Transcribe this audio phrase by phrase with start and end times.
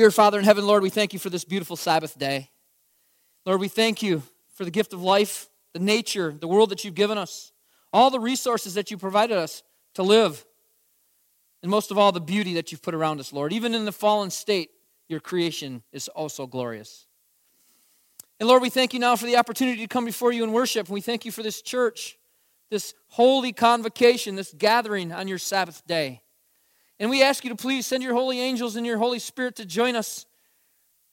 [0.00, 2.48] Dear Father in heaven, Lord, we thank you for this beautiful Sabbath day.
[3.44, 4.22] Lord, we thank you
[4.54, 7.52] for the gift of life, the nature, the world that you've given us,
[7.92, 9.62] all the resources that you provided us
[9.96, 10.42] to live,
[11.62, 13.52] and most of all, the beauty that you've put around us, Lord.
[13.52, 14.70] Even in the fallen state,
[15.10, 17.04] your creation is also glorious.
[18.38, 20.86] And Lord, we thank you now for the opportunity to come before you and worship.
[20.86, 22.16] And we thank you for this church,
[22.70, 26.22] this holy convocation, this gathering on your Sabbath day.
[27.00, 29.64] And we ask you to please send your holy angels and your Holy Spirit to
[29.64, 30.26] join us,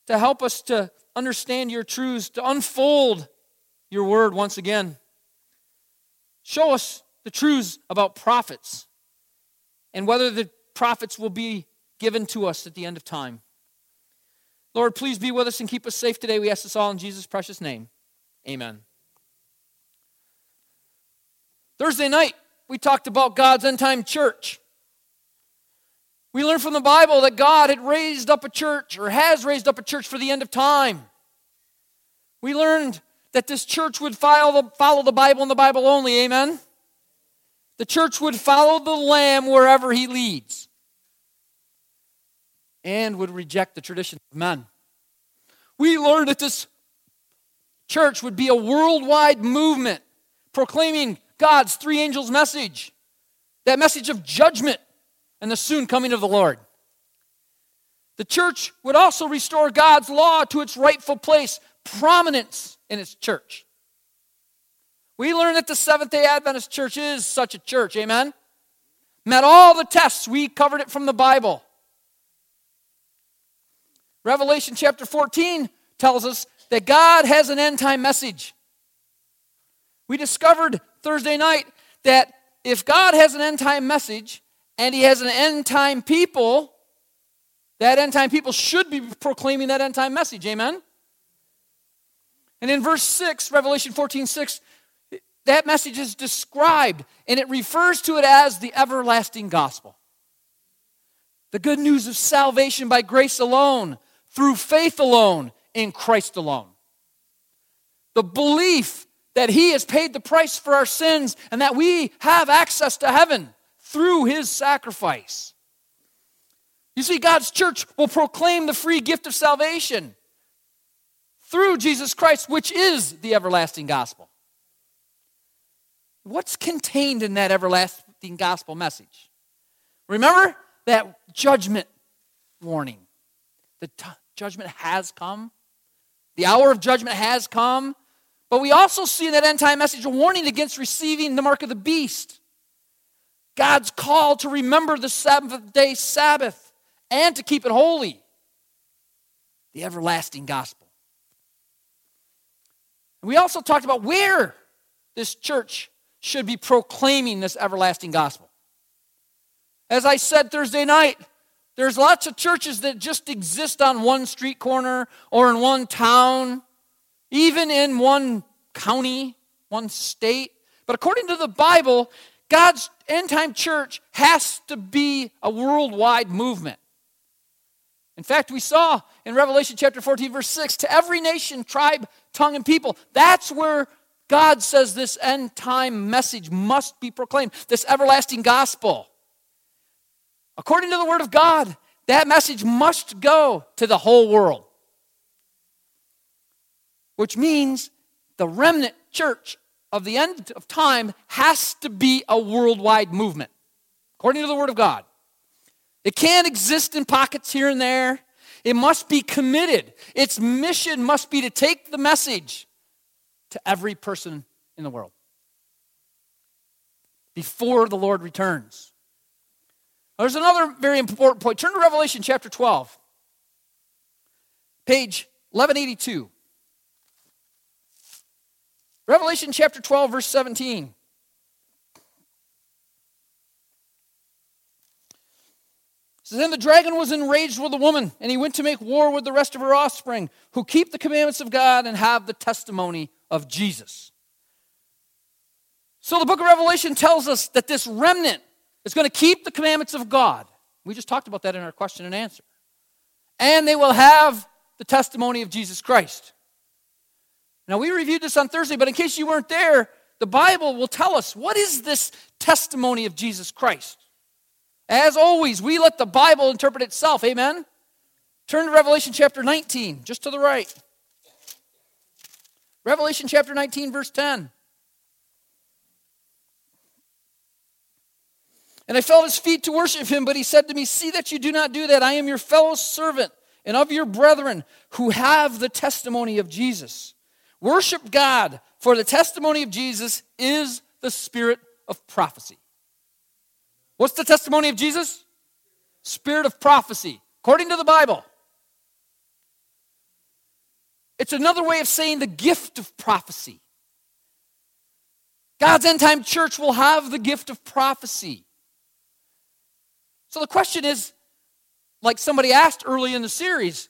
[0.08, 3.30] to help us to understand your truths, to unfold
[3.90, 4.98] your word once again.
[6.44, 8.86] Show us the truths about prophets
[9.94, 11.66] and whether the prophets will be
[12.00, 13.42] given to us at the end of time.
[14.76, 16.38] Lord, please be with us and keep us safe today.
[16.38, 17.88] We ask this all in Jesus' precious name.
[18.48, 18.82] Amen.
[21.80, 22.34] Thursday night,
[22.68, 24.60] we talked about God's end time church.
[26.38, 29.68] We learned from the Bible that God had raised up a church or has raised
[29.68, 31.02] up a church for the end of time.
[32.44, 33.02] We learned
[33.34, 36.20] that this church would follow the, follow the Bible and the Bible only.
[36.20, 36.60] Amen?
[37.80, 40.70] The church would follow the Lamb wherever he leads
[42.84, 44.68] and would reject the traditions of men.
[45.80, 46.68] We learned that this
[47.90, 50.04] church would be a worldwide movement
[50.54, 52.92] proclaiming God's three angels' message,
[53.66, 54.78] that message of judgment
[55.42, 56.60] and the soon coming of the Lord.
[58.18, 63.66] The church would also restore God's law to its rightful place, prominence in its church.
[65.18, 68.34] We learned that the Seventh day Adventist church is such a church, amen?
[69.26, 71.64] Met all the tests, we covered it from the Bible.
[74.24, 78.54] Revelation chapter 14 tells us that God has an end time message.
[80.08, 81.66] We discovered Thursday night
[82.04, 84.42] that if God has an end time message
[84.78, 86.74] and he has an end time people,
[87.80, 90.46] that end time people should be proclaiming that end time message.
[90.46, 90.82] Amen?
[92.62, 94.62] And in verse 6, Revelation 14 6,
[95.46, 99.98] that message is described and it refers to it as the everlasting gospel.
[101.52, 103.98] The good news of salvation by grace alone,
[104.32, 106.68] through faith alone in Christ alone.
[108.16, 112.50] The belief that He has paid the price for our sins and that we have
[112.50, 113.54] access to heaven
[113.92, 115.54] through His sacrifice.
[116.96, 120.16] You see, God's church will proclaim the free gift of salvation
[121.44, 124.30] through Jesus Christ, which is the everlasting gospel.
[126.24, 129.30] What's contained in that everlasting gospel message?
[130.10, 130.56] Remember
[130.86, 131.88] that judgment
[132.62, 133.00] warning.
[133.80, 135.52] The t- Judgment has come.
[136.36, 137.96] The hour of judgment has come.
[138.50, 141.64] But we also see in that end time message a warning against receiving the mark
[141.64, 142.40] of the beast.
[143.58, 146.72] God's call to remember the seventh day Sabbath
[147.12, 148.22] and to keep it holy.
[149.74, 150.88] The everlasting gospel.
[153.24, 154.56] We also talked about where
[155.16, 158.50] this church should be proclaiming this everlasting gospel.
[159.90, 161.18] As I said Thursday night,
[161.76, 166.62] there's lots of churches that just exist on one street corner or in one town,
[167.32, 168.44] even in one
[168.74, 169.36] county,
[169.70, 170.52] one state.
[170.86, 172.12] But according to the Bible,
[172.50, 176.80] God's end time church has to be a worldwide movement.
[178.18, 182.56] In fact, we saw in Revelation chapter 14, verse 6, to every nation, tribe, tongue,
[182.56, 182.98] and people.
[183.14, 183.88] That's where
[184.28, 189.08] God says this end time message must be proclaimed, this everlasting gospel.
[190.58, 191.78] According to the Word of God,
[192.08, 194.64] that message must go to the whole world.
[197.18, 197.92] Which means
[198.38, 199.58] the remnant church
[199.92, 203.52] of the end of time has to be a worldwide movement,
[204.20, 205.06] according to the Word of God.
[206.04, 208.20] It can't exist in pockets here and there.
[208.64, 209.94] It must be committed.
[210.16, 212.68] Its mission must be to take the message
[213.52, 214.46] to every person
[214.78, 215.12] in the world
[217.36, 218.92] before the Lord returns.
[220.18, 221.60] There's another very important point.
[221.60, 222.98] Turn to Revelation chapter 12,
[224.86, 226.30] page 1182.
[229.08, 230.94] Revelation chapter 12, verse 17.
[236.28, 239.12] says, Then the dragon was enraged with the woman, and he went to make war
[239.12, 242.34] with the rest of her offspring, who keep the commandments of God and have the
[242.34, 244.12] testimony of Jesus.
[246.02, 248.42] So the book of Revelation tells us that this remnant
[248.84, 250.48] is going to keep the commandments of God.
[250.84, 252.44] We just talked about that in our question and answer.
[253.40, 254.48] And they will have
[254.80, 256.34] the testimony of Jesus Christ.
[257.68, 260.88] Now, we reviewed this on Thursday, but in case you weren't there, the Bible will
[260.88, 263.98] tell us what is this testimony of Jesus Christ.
[264.90, 267.24] As always, we let the Bible interpret itself.
[267.24, 267.66] Amen?
[268.48, 270.74] Turn to Revelation chapter 19, just to the right.
[272.86, 274.50] Revelation chapter 19, verse 10.
[278.88, 281.12] And I fell at his feet to worship him, but he said to me, See
[281.12, 282.02] that you do not do that.
[282.02, 283.34] I am your fellow servant
[283.66, 287.14] and of your brethren who have the testimony of Jesus.
[287.62, 292.58] Worship God, for the testimony of Jesus is the spirit of prophecy.
[293.98, 295.24] What's the testimony of Jesus?
[296.04, 298.24] Spirit of prophecy, according to the Bible.
[301.20, 303.60] It's another way of saying the gift of prophecy.
[305.60, 308.46] God's end time church will have the gift of prophecy.
[310.30, 311.14] So the question is
[312.04, 313.90] like somebody asked early in the series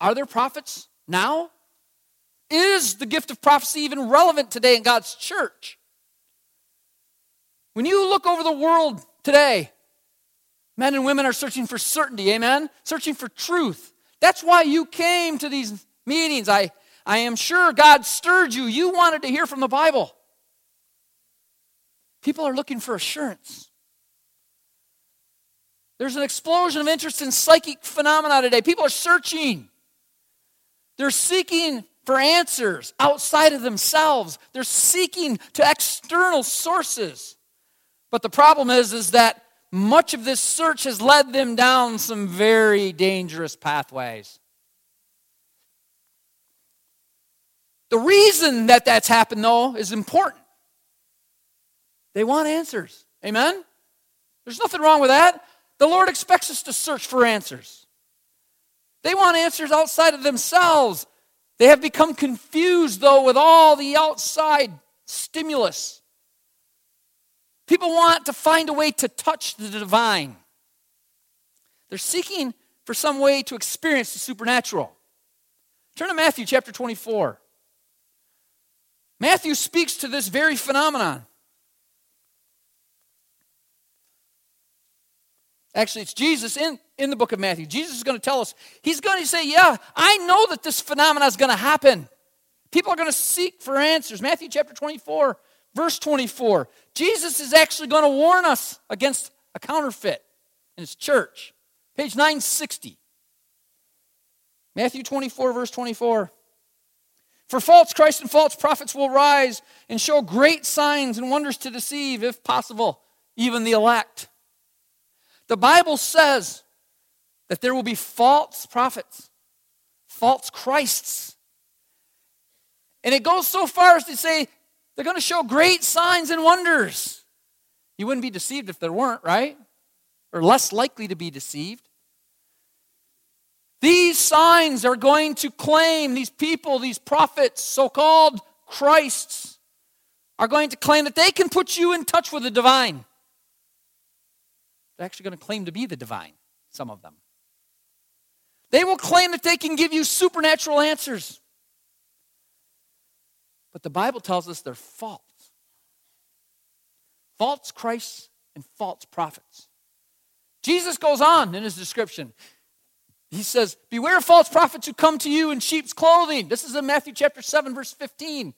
[0.00, 1.50] are there prophets now?
[2.50, 5.78] Is the gift of prophecy even relevant today in God's church?
[7.74, 9.72] When you look over the world today,
[10.76, 12.70] men and women are searching for certainty, amen?
[12.84, 13.92] Searching for truth.
[14.20, 16.48] That's why you came to these meetings.
[16.48, 16.70] I,
[17.04, 18.64] I am sure God stirred you.
[18.64, 20.12] You wanted to hear from the Bible.
[22.22, 23.70] People are looking for assurance.
[25.98, 28.62] There's an explosion of interest in psychic phenomena today.
[28.62, 29.68] People are searching.
[30.98, 34.38] They're seeking for answers outside of themselves.
[34.52, 37.36] They're seeking to external sources.
[38.10, 39.42] But the problem is, is that
[39.72, 44.38] much of this search has led them down some very dangerous pathways.
[47.90, 50.42] The reason that that's happened, though, is important.
[52.14, 53.04] They want answers.
[53.24, 53.62] Amen?
[54.44, 55.44] There's nothing wrong with that.
[55.78, 57.86] The Lord expects us to search for answers.
[59.02, 61.06] They want answers outside of themselves.
[61.58, 64.72] They have become confused, though, with all the outside
[65.06, 66.02] stimulus.
[67.66, 70.36] People want to find a way to touch the divine.
[71.88, 72.54] They're seeking
[72.84, 74.92] for some way to experience the supernatural.
[75.96, 77.40] Turn to Matthew chapter 24.
[79.18, 81.24] Matthew speaks to this very phenomenon.
[85.74, 87.66] Actually, it's Jesus in, in the book of Matthew.
[87.66, 90.80] Jesus is going to tell us, he's going to say, Yeah, I know that this
[90.80, 92.08] phenomenon is going to happen.
[92.70, 94.20] People are going to seek for answers.
[94.20, 95.38] Matthew chapter 24,
[95.74, 96.68] verse 24.
[96.94, 100.22] Jesus is actually going to warn us against a counterfeit
[100.76, 101.54] in his church.
[101.96, 102.98] Page 960.
[104.74, 106.30] Matthew 24, verse 24.
[107.48, 111.70] For false Christ and false prophets will rise and show great signs and wonders to
[111.70, 113.00] deceive, if possible,
[113.36, 114.28] even the elect.
[115.48, 116.64] The Bible says
[117.48, 119.30] that there will be false prophets,
[120.08, 121.36] false Christs.
[123.04, 124.48] And it goes so far as to say
[124.94, 127.24] they're going to show great signs and wonders.
[127.98, 129.56] You wouldn't be deceived if there weren't, right?
[130.32, 131.88] Or less likely to be deceived.
[133.80, 139.58] These signs are going to claim, these people, these prophets, so called Christs,
[140.38, 143.04] are going to claim that they can put you in touch with the divine.
[144.96, 146.32] They're actually going to claim to be the divine,
[146.70, 147.14] some of them.
[148.70, 151.40] They will claim that they can give you supernatural answers.
[153.72, 155.20] But the Bible tells us they're false.
[157.38, 159.68] False Christs and false prophets.
[160.62, 162.32] Jesus goes on in his description.
[163.30, 166.48] He says, Beware of false prophets who come to you in sheep's clothing.
[166.48, 168.54] This is in Matthew chapter 7, verse 15.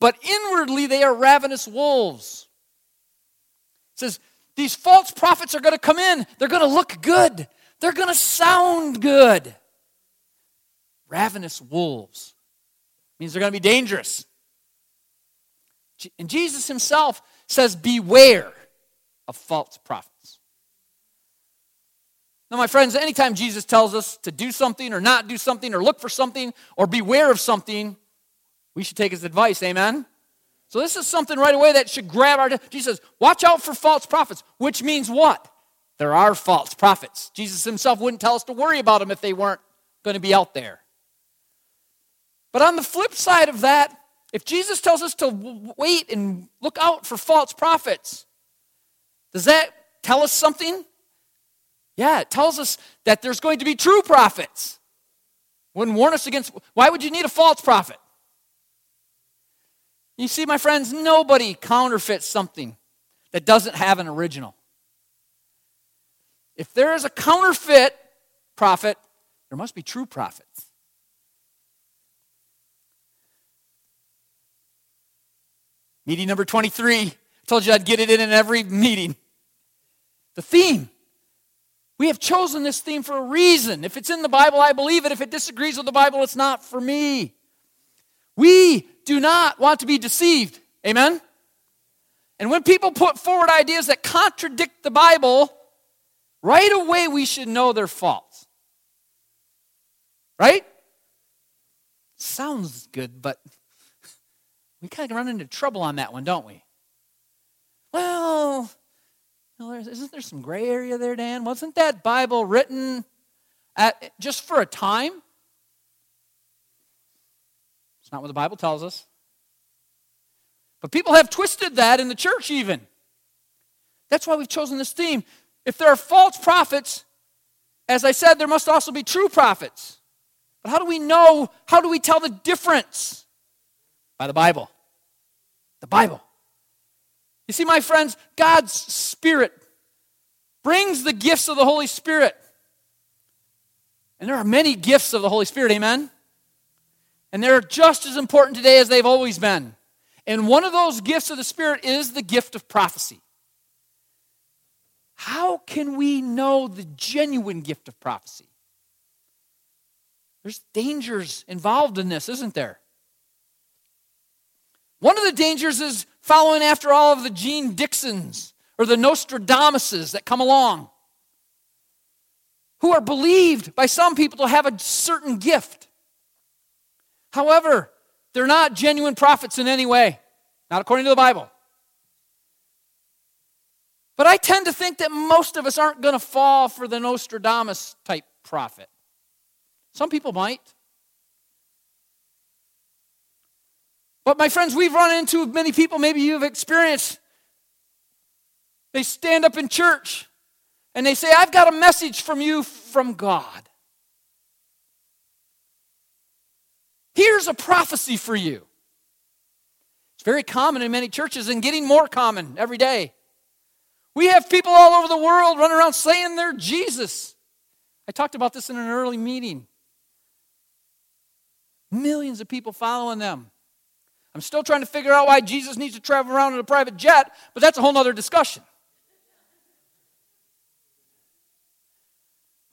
[0.00, 2.48] But inwardly they are ravenous wolves.
[3.94, 4.20] It says,
[4.56, 6.26] These false prophets are going to come in.
[6.38, 7.48] They're going to look good.
[7.84, 9.54] They're going to sound good.
[11.06, 12.34] Ravenous wolves
[13.20, 14.24] means they're going to be dangerous.
[16.18, 18.50] And Jesus himself says, Beware
[19.28, 20.38] of false prophets.
[22.50, 25.84] Now, my friends, anytime Jesus tells us to do something or not do something or
[25.84, 27.98] look for something or beware of something,
[28.74, 29.62] we should take his advice.
[29.62, 30.06] Amen?
[30.68, 32.48] So, this is something right away that should grab our.
[32.70, 35.50] Jesus says, Watch out for false prophets, which means what?
[35.98, 37.30] There are false prophets.
[37.34, 39.60] Jesus himself wouldn't tell us to worry about them if they weren't
[40.04, 40.80] going to be out there.
[42.52, 43.96] But on the flip side of that,
[44.32, 48.26] if Jesus tells us to wait and look out for false prophets,
[49.32, 49.70] does that
[50.02, 50.84] tell us something?
[51.96, 54.80] Yeah, it tells us that there's going to be true prophets.
[55.74, 57.96] Wouldn't warn us against, why would you need a false prophet?
[60.16, 62.76] You see, my friends, nobody counterfeits something
[63.32, 64.54] that doesn't have an original.
[66.56, 67.96] If there is a counterfeit
[68.56, 68.96] prophet,
[69.50, 70.66] there must be true prophets.
[76.06, 77.00] Meeting number 23.
[77.00, 77.12] I
[77.46, 79.16] told you I'd get it in in every meeting.
[80.34, 80.90] The theme
[81.98, 83.84] We have chosen this theme for a reason.
[83.84, 85.12] If it's in the Bible, I believe it.
[85.12, 87.34] If it disagrees with the Bible, it's not for me.
[88.36, 90.58] We do not want to be deceived.
[90.84, 91.20] Amen?
[92.40, 95.52] And when people put forward ideas that contradict the Bible,
[96.44, 98.46] right away we should know they're false.
[100.38, 100.64] Right?
[102.16, 103.40] Sounds good, but
[104.82, 106.62] we kind of run into trouble on that one, don't we?
[107.92, 108.70] Well,
[109.60, 111.44] isn't there some gray area there, Dan?
[111.44, 113.04] Wasn't that Bible written
[113.76, 115.12] at, just for a time?
[118.02, 119.06] It's not what the Bible tells us.
[120.82, 122.86] But people have twisted that in the church, even.
[124.10, 125.24] That's why we've chosen this theme.
[125.64, 127.04] If there are false prophets,
[127.88, 129.98] as I said, there must also be true prophets.
[130.62, 131.50] But how do we know?
[131.66, 133.24] How do we tell the difference?
[134.18, 134.70] By the Bible.
[135.80, 136.22] The Bible.
[137.46, 139.52] You see, my friends, God's Spirit
[140.62, 142.34] brings the gifts of the Holy Spirit.
[144.18, 146.10] And there are many gifts of the Holy Spirit, amen?
[147.32, 149.74] And they're just as important today as they've always been.
[150.26, 153.20] And one of those gifts of the Spirit is the gift of prophecy.
[155.24, 158.44] How can we know the genuine gift of prophecy?
[160.42, 162.78] There's dangers involved in this, isn't there?
[165.00, 170.12] One of the dangers is following after all of the Jeane Dixons or the Nostradamuses
[170.12, 170.90] that come along,
[172.82, 175.88] who are believed by some people to have a certain gift.
[177.32, 177.90] However,
[178.34, 180.20] they're not genuine prophets in any way,
[180.70, 181.50] not according to the Bible.
[184.16, 187.00] But I tend to think that most of us aren't going to fall for the
[187.00, 188.88] Nostradamus type prophet.
[189.92, 190.60] Some people might.
[194.24, 197.18] But my friends, we've run into many people, maybe you've experienced.
[198.92, 200.28] They stand up in church
[200.94, 203.68] and they say, I've got a message from you from God.
[207.14, 208.66] Here's a prophecy for you.
[210.16, 213.12] It's very common in many churches and getting more common every day.
[214.14, 217.34] We have people all over the world running around saying they're Jesus.
[218.08, 219.66] I talked about this in an early meeting.
[221.90, 223.50] Millions of people following them.
[224.34, 226.96] I'm still trying to figure out why Jesus needs to travel around in a private
[226.96, 228.62] jet, but that's a whole other discussion.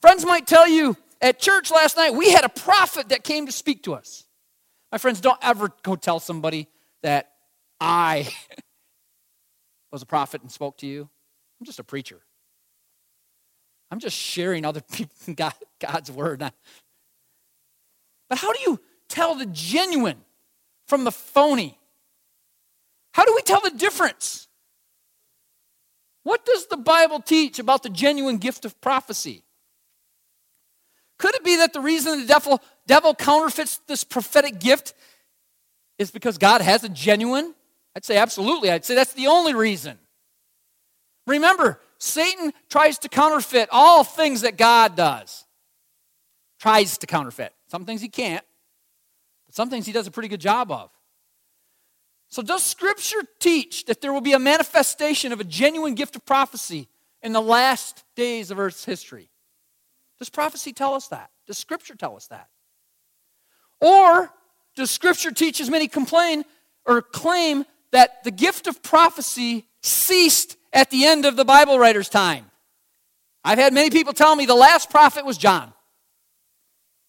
[0.00, 3.52] Friends might tell you at church last night, we had a prophet that came to
[3.52, 4.24] speak to us.
[4.90, 6.68] My friends, don't ever go tell somebody
[7.02, 7.30] that
[7.80, 8.28] I
[9.92, 11.08] was a prophet and spoke to you.
[11.62, 12.18] I'm just a preacher.
[13.92, 16.40] I'm just sharing other people God, God's word.
[18.28, 20.16] But how do you tell the genuine
[20.88, 21.78] from the phony?
[23.14, 24.48] How do we tell the difference?
[26.24, 29.44] What does the Bible teach about the genuine gift of prophecy?
[31.16, 34.94] Could it be that the reason the devil, devil counterfeits this prophetic gift
[36.00, 37.54] is because God has a genuine?
[37.94, 38.68] I'd say absolutely.
[38.72, 40.00] I'd say that's the only reason.
[41.26, 45.44] Remember, Satan tries to counterfeit all things that God does.
[46.58, 47.52] Tries to counterfeit.
[47.68, 48.44] Some things he can't.
[49.46, 50.90] But some things he does a pretty good job of.
[52.28, 56.24] So, does Scripture teach that there will be a manifestation of a genuine gift of
[56.24, 56.88] prophecy
[57.20, 59.28] in the last days of Earth's history?
[60.18, 61.30] Does prophecy tell us that?
[61.46, 62.48] Does Scripture tell us that?
[63.80, 64.30] Or
[64.76, 66.44] does Scripture teach, as many complain
[66.86, 72.08] or claim, that the gift of prophecy ceased at the end of the Bible writer's
[72.08, 72.50] time?
[73.44, 75.72] I've had many people tell me the last prophet was John.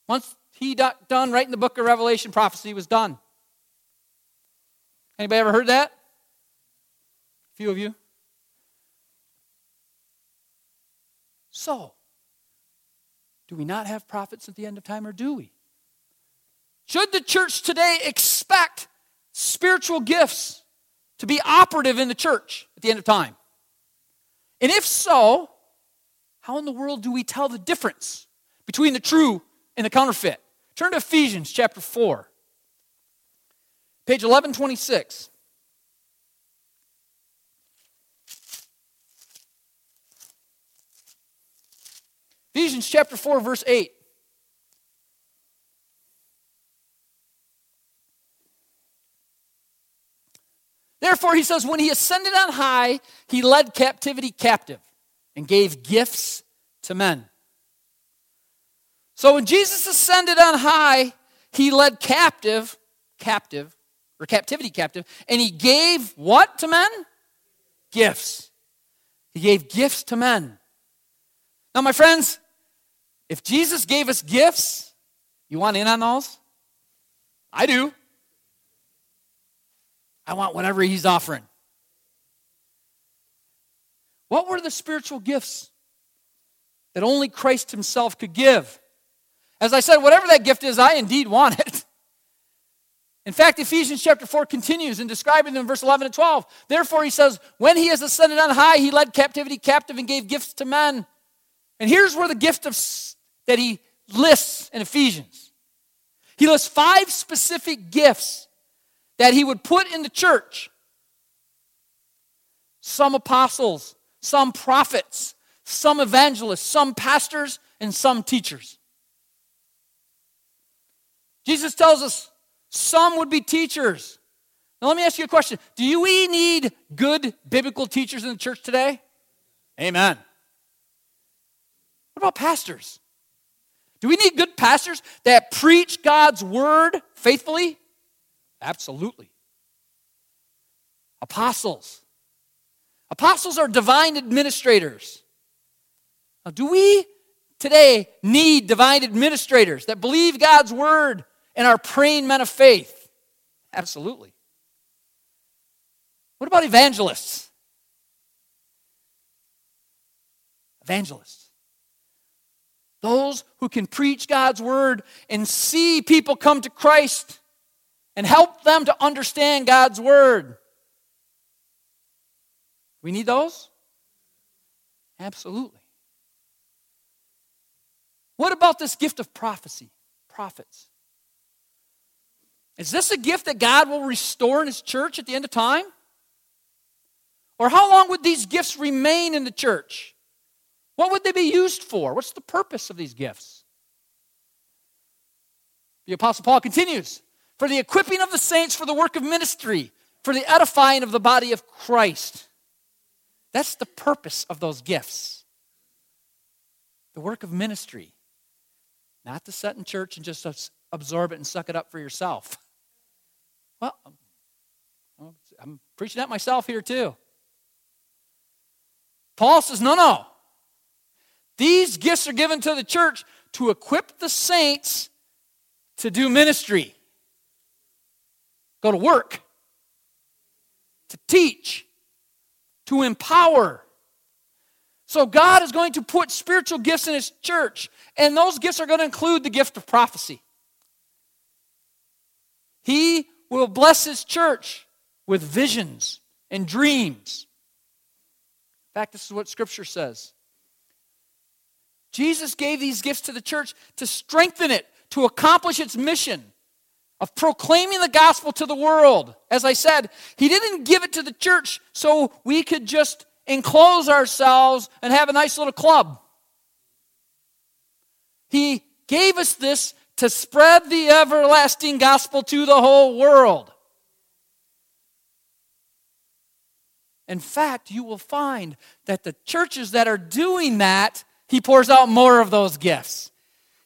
[0.07, 3.17] Once he done writing the book of Revelation, prophecy was done.
[5.19, 5.91] Anybody ever heard that?
[5.91, 7.93] A few of you.
[11.51, 11.93] So,
[13.47, 15.51] do we not have prophets at the end of time, or do we?
[16.85, 18.87] Should the church today expect
[19.33, 20.62] spiritual gifts
[21.23, 23.37] to be operative in the church at the end of time?
[24.59, 25.49] And if so,
[26.41, 28.27] how in the world do we tell the difference
[28.65, 29.41] between the true
[29.77, 30.41] and the counterfeit?
[30.75, 32.29] Turn to Ephesians chapter 4,
[34.05, 35.29] page 1126.
[42.53, 43.92] Ephesians chapter 4, verse 8.
[51.03, 54.79] Therefore, he says, when he ascended on high, he led captivity captive
[55.35, 56.43] and gave gifts
[56.83, 57.25] to men.
[59.13, 61.11] So when Jesus ascended on high,
[61.51, 62.77] he led captive,
[63.19, 63.75] captive,
[64.17, 66.89] or captivity captive, and he gave what to men?
[67.91, 68.49] Gifts.
[69.33, 70.57] He gave gifts to men.
[71.75, 72.39] Now, my friends,
[73.27, 74.93] if Jesus gave us gifts,
[75.49, 76.37] you want in on those?
[77.51, 77.93] I do.
[80.25, 81.43] I want whatever he's offering.
[84.29, 85.69] What were the spiritual gifts
[86.93, 88.79] that only Christ himself could give?
[89.61, 91.85] As I said, whatever that gift is, I indeed want it.
[93.25, 96.45] In fact, Ephesians chapter 4 continues in describing them in verse 11 and 12.
[96.67, 100.27] Therefore, he says, When he has ascended on high, he led captivity captive and gave
[100.27, 101.05] gifts to men.
[101.79, 102.77] And here's where the gift of,
[103.47, 103.79] that he
[104.13, 105.53] lists in Ephesians.
[106.35, 108.47] He lists five specific gifts
[109.19, 110.69] that he would put in the church.
[112.81, 118.77] Some apostles, some prophets, some evangelists, some pastors, and some teachers.
[121.45, 122.31] Jesus tells us
[122.69, 124.19] some would be teachers.
[124.81, 128.37] Now, let me ask you a question Do we need good biblical teachers in the
[128.37, 129.01] church today?
[129.79, 130.17] Amen.
[132.13, 132.99] What about pastors?
[134.01, 137.77] Do we need good pastors that preach God's word faithfully?
[138.63, 139.29] Absolutely.
[141.21, 142.01] Apostles.
[143.11, 145.21] Apostles are divine administrators.
[146.45, 147.05] Now, do we
[147.59, 153.09] today need divine administrators that believe God's word and are praying men of faith?
[153.73, 154.33] Absolutely.
[156.37, 157.49] What about evangelists?
[160.83, 161.49] Evangelists.
[163.01, 167.39] Those who can preach God's word and see people come to Christ
[168.15, 170.57] and help them to understand God's word.
[173.01, 173.69] We need those?
[175.19, 175.79] Absolutely.
[178.37, 179.89] What about this gift of prophecy?
[180.29, 180.87] Prophets.
[182.77, 185.51] Is this a gift that God will restore in His church at the end of
[185.51, 185.85] time?
[187.59, 190.15] Or how long would these gifts remain in the church?
[190.95, 192.13] What would they be used for?
[192.13, 193.63] What's the purpose of these gifts?
[196.07, 197.21] The Apostle Paul continues
[197.63, 199.93] for the equipping of the saints for the work of ministry,
[200.25, 202.49] for the edifying of the body of Christ.
[203.53, 205.45] That's the purpose of those gifts.
[207.15, 208.11] The work of ministry.
[209.23, 210.45] Not to sit in church and just
[210.91, 212.57] absorb it and suck it up for yourself.
[213.81, 213.91] Um,
[215.17, 217.15] well, I'm preaching that myself here too.
[219.37, 220.25] Paul says, no, no.
[221.57, 223.23] These gifts are given to the church
[223.53, 225.09] to equip the saints
[225.99, 226.93] to do ministry,
[228.83, 229.41] go to work,
[231.09, 231.87] to teach,
[232.87, 233.81] to empower.
[235.07, 238.85] So God is going to put spiritual gifts in His church, and those gifts are
[238.85, 240.41] going to include the gift of prophecy.
[242.83, 244.85] He will bless His church
[245.25, 246.19] with visions
[246.51, 247.47] and dreams.
[248.93, 250.33] In fact, this is what Scripture says.
[252.11, 256.52] Jesus gave these gifts to the church to strengthen it, to accomplish its mission
[257.23, 259.33] of proclaiming the gospel to the world.
[259.49, 264.09] As I said, He didn't give it to the church so we could just enclose
[264.09, 266.19] ourselves and have a nice little club.
[268.49, 273.71] He gave us this to spread the everlasting gospel to the whole world.
[277.29, 282.09] In fact, you will find that the churches that are doing that he pours out
[282.09, 283.31] more of those gifts.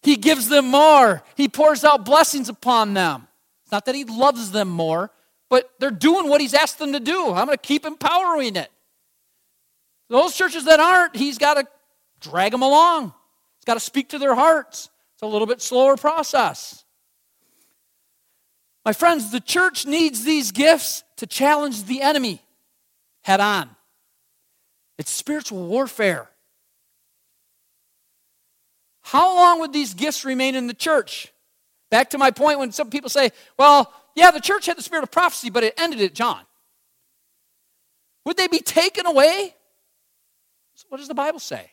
[0.02, 1.22] He gives them more.
[1.36, 3.27] He pours out blessings upon them.
[3.68, 5.12] It's not that he loves them more,
[5.50, 7.34] but they're doing what he's asked them to do.
[7.34, 8.72] I'm going to keep empowering it.
[10.08, 11.68] Those churches that aren't, he's got to
[12.22, 13.08] drag them along.
[13.58, 14.90] He's got to speak to their hearts.
[15.16, 16.86] It's a little bit slower process.
[18.86, 22.42] My friends, the church needs these gifts to challenge the enemy
[23.26, 23.70] head on.
[24.98, 26.30] It's spiritual warfare.
[29.02, 31.34] How long would these gifts remain in the church?
[31.90, 35.04] Back to my point when some people say, well, yeah, the church had the spirit
[35.04, 36.42] of prophecy, but it ended at John.
[38.26, 39.56] Would they be taken away?
[40.90, 41.72] What does the Bible say?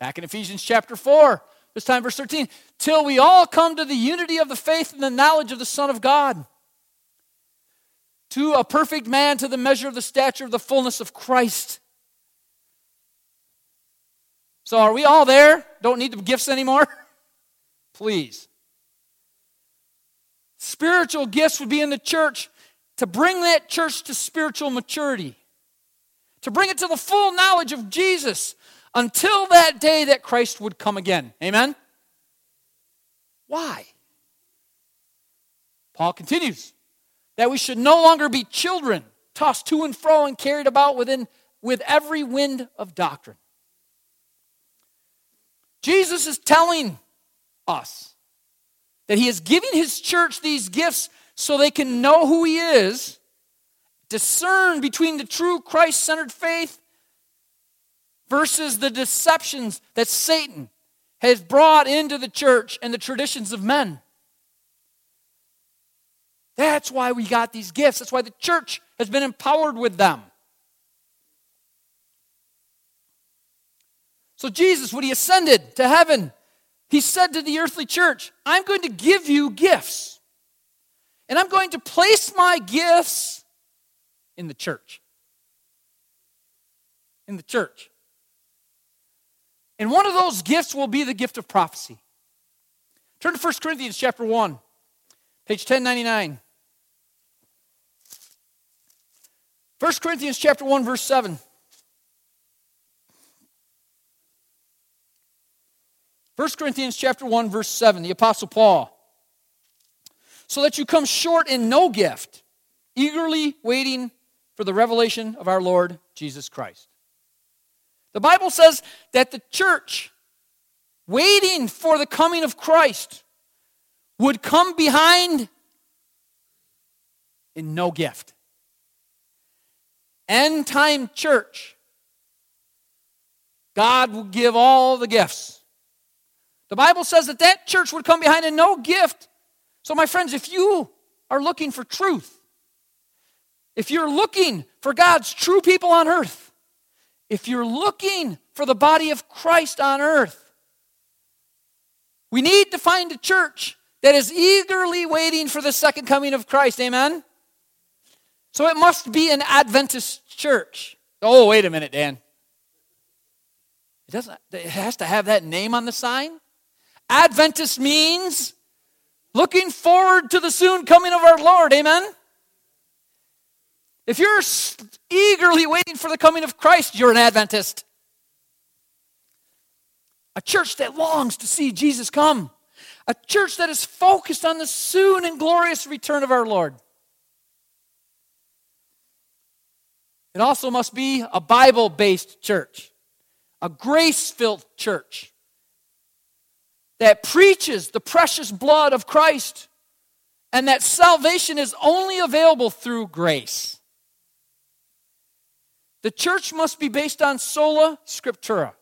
[0.00, 1.42] Back in Ephesians chapter 4,
[1.74, 2.48] this time verse 13,
[2.78, 5.64] till we all come to the unity of the faith and the knowledge of the
[5.64, 6.44] Son of God,
[8.30, 11.80] to a perfect man, to the measure of the stature of the fullness of Christ.
[14.64, 15.66] So, are we all there?
[15.82, 16.86] Don't need the gifts anymore?
[17.94, 18.48] Please.
[20.72, 22.48] Spiritual gifts would be in the church
[22.96, 25.36] to bring that church to spiritual maturity,
[26.40, 28.54] to bring it to the full knowledge of Jesus
[28.94, 31.34] until that day that Christ would come again.
[31.42, 31.76] Amen?
[33.48, 33.84] Why?
[35.92, 36.72] Paul continues
[37.36, 39.04] that we should no longer be children,
[39.34, 41.28] tossed to and fro and carried about within,
[41.60, 43.36] with every wind of doctrine.
[45.82, 46.98] Jesus is telling
[47.68, 48.11] us
[49.12, 53.18] that he is giving his church these gifts so they can know who he is,
[54.08, 56.78] discern between the true Christ centered faith
[58.30, 60.70] versus the deceptions that Satan
[61.20, 64.00] has brought into the church and the traditions of men.
[66.56, 67.98] That's why we got these gifts.
[67.98, 70.22] That's why the church has been empowered with them.
[74.36, 76.32] So, Jesus, when he ascended to heaven,
[76.92, 80.20] he said to the earthly church, I'm going to give you gifts.
[81.26, 83.46] And I'm going to place my gifts
[84.36, 85.00] in the church.
[87.26, 87.88] In the church.
[89.78, 91.96] And one of those gifts will be the gift of prophecy.
[93.20, 94.58] Turn to 1 Corinthians chapter 1,
[95.46, 96.40] page 1099.
[99.80, 101.38] 1 Corinthians chapter 1 verse 7.
[106.36, 108.98] 1 Corinthians chapter 1 verse 7, the apostle Paul.
[110.46, 112.42] So that you come short in no gift,
[112.94, 114.10] eagerly waiting
[114.56, 116.88] for the revelation of our Lord Jesus Christ.
[118.12, 120.10] The Bible says that the church
[121.06, 123.24] waiting for the coming of Christ
[124.18, 125.48] would come behind
[127.54, 128.34] in no gift.
[130.28, 131.76] End time church.
[133.74, 135.61] God will give all the gifts.
[136.72, 139.28] The Bible says that that church would come behind in no gift.
[139.82, 140.88] So, my friends, if you
[141.28, 142.40] are looking for truth,
[143.76, 146.50] if you're looking for God's true people on earth,
[147.28, 150.54] if you're looking for the body of Christ on earth,
[152.30, 156.46] we need to find a church that is eagerly waiting for the second coming of
[156.46, 156.80] Christ.
[156.80, 157.22] Amen?
[158.54, 160.96] So it must be an Adventist church.
[161.20, 162.16] Oh, wait a minute, Dan.
[164.08, 166.38] It doesn't it has to have that name on the sign?
[167.08, 168.54] Adventist means
[169.34, 171.72] looking forward to the soon coming of our Lord.
[171.72, 172.08] Amen?
[174.06, 174.40] If you're
[175.10, 177.84] eagerly waiting for the coming of Christ, you're an Adventist.
[180.34, 182.50] A church that longs to see Jesus come.
[183.06, 186.74] A church that is focused on the soon and glorious return of our Lord.
[190.34, 192.90] It also must be a Bible based church,
[193.60, 195.31] a grace filled church
[197.02, 199.66] that preaches the precious blood of Christ
[200.52, 203.80] and that salvation is only available through grace.
[206.04, 208.74] The church must be based on sola scriptura,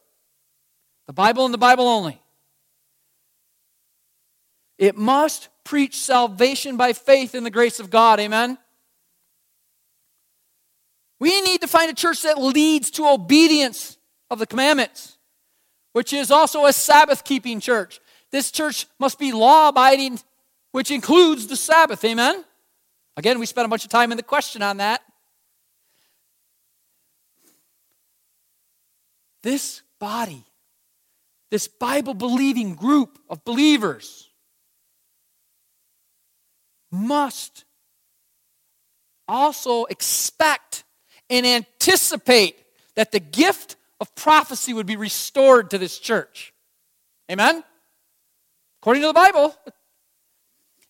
[1.07, 2.21] the Bible and the Bible only.
[4.77, 8.21] It must preach salvation by faith in the grace of God.
[8.21, 8.59] Amen.
[11.19, 13.97] We need to find a church that leads to obedience
[14.29, 15.17] of the commandments,
[15.95, 17.99] which is also a Sabbath keeping church.
[18.31, 20.21] This church must be law abiding,
[20.73, 22.05] which includes the Sabbath.
[22.05, 22.45] Amen?
[23.17, 25.03] Again, we spent a bunch of time in the question on that.
[29.43, 30.45] This body,
[31.51, 34.29] this Bible believing group of believers,
[36.93, 37.65] must
[39.27, 40.85] also expect
[41.29, 42.57] and anticipate
[42.97, 46.53] that the gift of prophecy would be restored to this church.
[47.31, 47.63] Amen?
[48.81, 49.55] According to the Bible,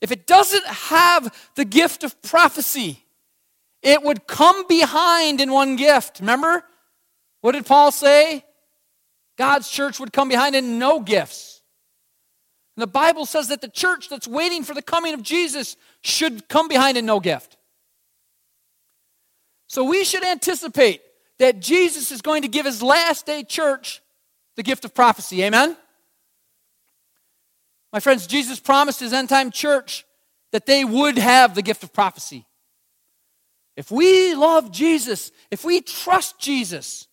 [0.01, 3.05] if it doesn't have the gift of prophecy,
[3.83, 6.21] it would come behind in one gift.
[6.21, 6.65] Remember?
[7.41, 8.45] What did Paul say?
[9.37, 11.63] God's church would come behind in no gifts.
[12.77, 16.49] And the Bible says that the church that's waiting for the coming of Jesus should
[16.49, 17.57] come behind in no gift.
[19.67, 21.01] So we should anticipate
[21.39, 24.03] that Jesus is going to give his last day church
[24.57, 25.43] the gift of prophecy.
[25.43, 25.77] Amen?
[27.93, 30.05] My friends, Jesus promised his end time church
[30.53, 32.47] that they would have the gift of prophecy.
[33.77, 37.07] If we love Jesus, if we trust Jesus,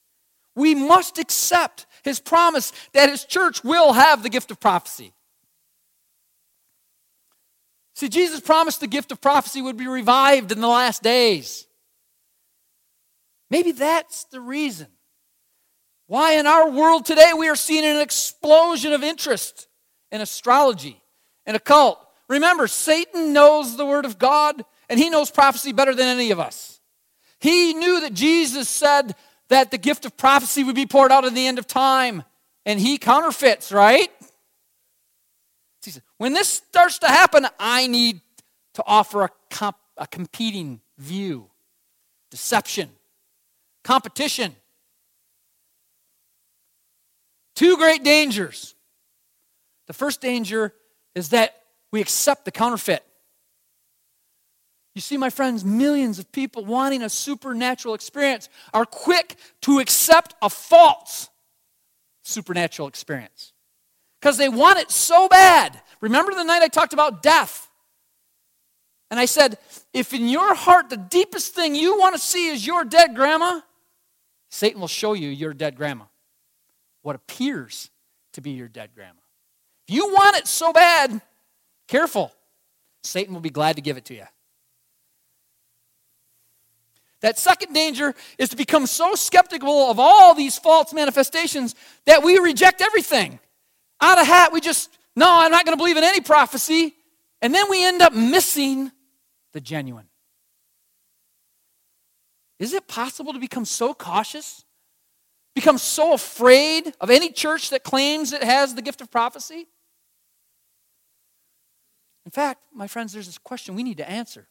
[0.55, 5.13] we must accept his promise that his church will have the gift of prophecy.
[7.95, 11.65] See, Jesus promised the gift of prophecy would be revived in the last days.
[13.49, 14.87] Maybe that's the reason
[16.07, 19.66] why in our world today we are seeing an explosion of interest
[20.11, 21.01] and astrology
[21.45, 21.99] and occult.
[22.29, 26.39] Remember, Satan knows the Word of God and he knows prophecy better than any of
[26.39, 26.79] us.
[27.39, 29.15] He knew that Jesus said
[29.49, 32.23] that the gift of prophecy would be poured out at the end of time,
[32.65, 34.09] and he counterfeits, right?
[35.83, 38.21] He said, when this starts to happen, I need
[38.73, 41.49] to offer a, comp- a competing view,
[42.29, 42.89] deception,
[43.83, 44.55] competition.
[47.55, 48.75] Two great dangers
[49.87, 50.73] The first danger
[51.15, 51.55] is that
[51.91, 53.03] we accept the counterfeit.
[54.93, 60.35] You see, my friends, millions of people wanting a supernatural experience are quick to accept
[60.41, 61.29] a false
[62.23, 63.53] supernatural experience
[64.19, 65.79] because they want it so bad.
[66.01, 67.69] Remember the night I talked about death?
[69.09, 69.57] And I said,
[69.93, 73.61] if in your heart the deepest thing you want to see is your dead grandma,
[74.49, 76.05] Satan will show you your dead grandma,
[77.03, 77.89] what appears
[78.33, 79.21] to be your dead grandma.
[79.87, 81.21] If you want it so bad,
[81.87, 82.33] careful.
[83.03, 84.25] Satan will be glad to give it to you.
[87.21, 91.73] That second danger is to become so skeptical of all these false manifestations
[92.05, 93.39] that we reject everything.
[94.01, 96.93] Out of hat, we just, no, I'm not going to believe in any prophecy.
[97.41, 98.91] And then we end up missing
[99.53, 100.07] the genuine.
[102.59, 104.63] Is it possible to become so cautious?
[105.55, 109.67] Become so afraid of any church that claims it has the gift of prophecy?
[112.27, 114.49] In fact, my friends, there's this question we need to answer.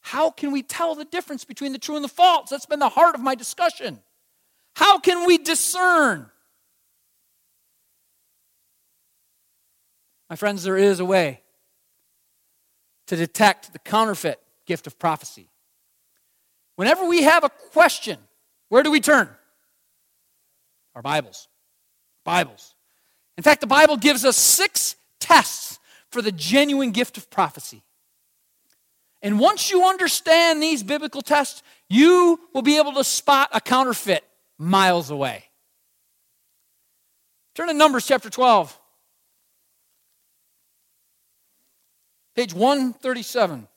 [0.00, 2.48] How can we tell the difference between the true and the false?
[2.48, 3.98] That's been the heart of my discussion.
[4.74, 6.30] How can we discern?
[10.30, 11.42] My friends, there is a way
[13.08, 15.50] to detect the counterfeit gift of prophecy.
[16.76, 18.16] Whenever we have a question,
[18.70, 19.28] where do we turn?
[20.94, 21.48] Our Bibles.
[22.24, 22.74] Bibles.
[23.36, 25.79] In fact, the Bible gives us six tests
[26.10, 27.82] for the genuine gift of prophecy.
[29.22, 34.24] And once you understand these biblical tests, you will be able to spot a counterfeit
[34.58, 35.44] miles away.
[37.54, 38.78] Turn to Numbers chapter 12.
[42.34, 43.68] Page 137.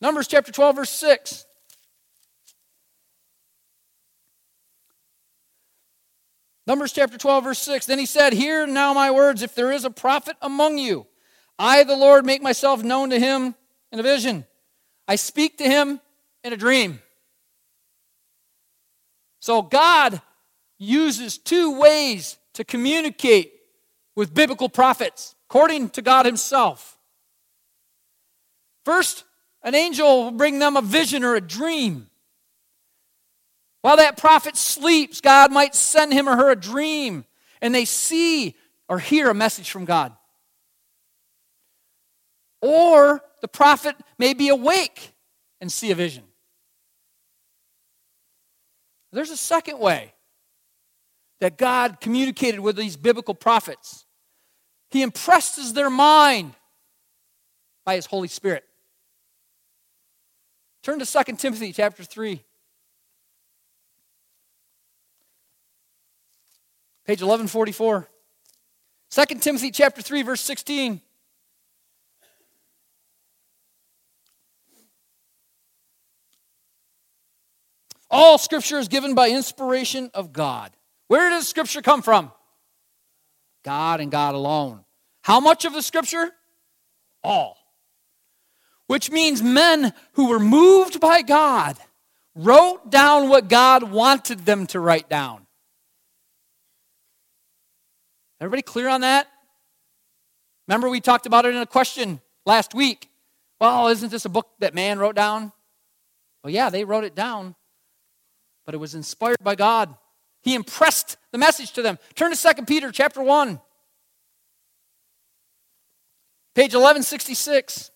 [0.00, 1.45] Numbers chapter 12, verse 6.
[6.66, 7.86] Numbers chapter 12, verse 6.
[7.86, 9.42] Then he said, Hear now my words.
[9.42, 11.06] If there is a prophet among you,
[11.58, 13.54] I, the Lord, make myself known to him
[13.92, 14.44] in a vision.
[15.06, 16.00] I speak to him
[16.42, 17.00] in a dream.
[19.40, 20.20] So God
[20.78, 23.52] uses two ways to communicate
[24.16, 26.98] with biblical prophets according to God Himself.
[28.84, 29.24] First,
[29.62, 32.08] an angel will bring them a vision or a dream.
[33.86, 37.24] While that prophet sleeps, God might send him or her a dream,
[37.62, 38.56] and they see
[38.88, 40.12] or hear a message from God.
[42.60, 45.12] Or the prophet may be awake
[45.60, 46.24] and see a vision.
[49.12, 50.14] There's a second way
[51.38, 54.04] that God communicated with these biblical prophets.
[54.90, 56.54] He impresses their mind
[57.84, 58.64] by his Holy Spirit.
[60.82, 62.42] Turn to 2 Timothy chapter 3.
[67.06, 68.08] Page 1144.
[69.10, 71.00] 2 Timothy chapter 3 verse 16.
[78.10, 80.72] All scripture is given by inspiration of God.
[81.06, 82.32] Where does scripture come from?
[83.64, 84.84] God and God alone.
[85.22, 86.32] How much of the scripture?
[87.22, 87.56] All.
[88.88, 91.76] Which means men who were moved by God
[92.34, 95.45] wrote down what God wanted them to write down.
[98.40, 99.28] Everybody clear on that?
[100.68, 103.08] Remember, we talked about it in a question last week.
[103.60, 105.52] Well, isn't this a book that man wrote down?
[106.42, 107.54] Well, yeah, they wrote it down,
[108.64, 109.94] but it was inspired by God.
[110.42, 111.98] He impressed the message to them.
[112.14, 113.60] Turn to 2 Peter chapter 1.
[116.54, 117.90] Page 1166.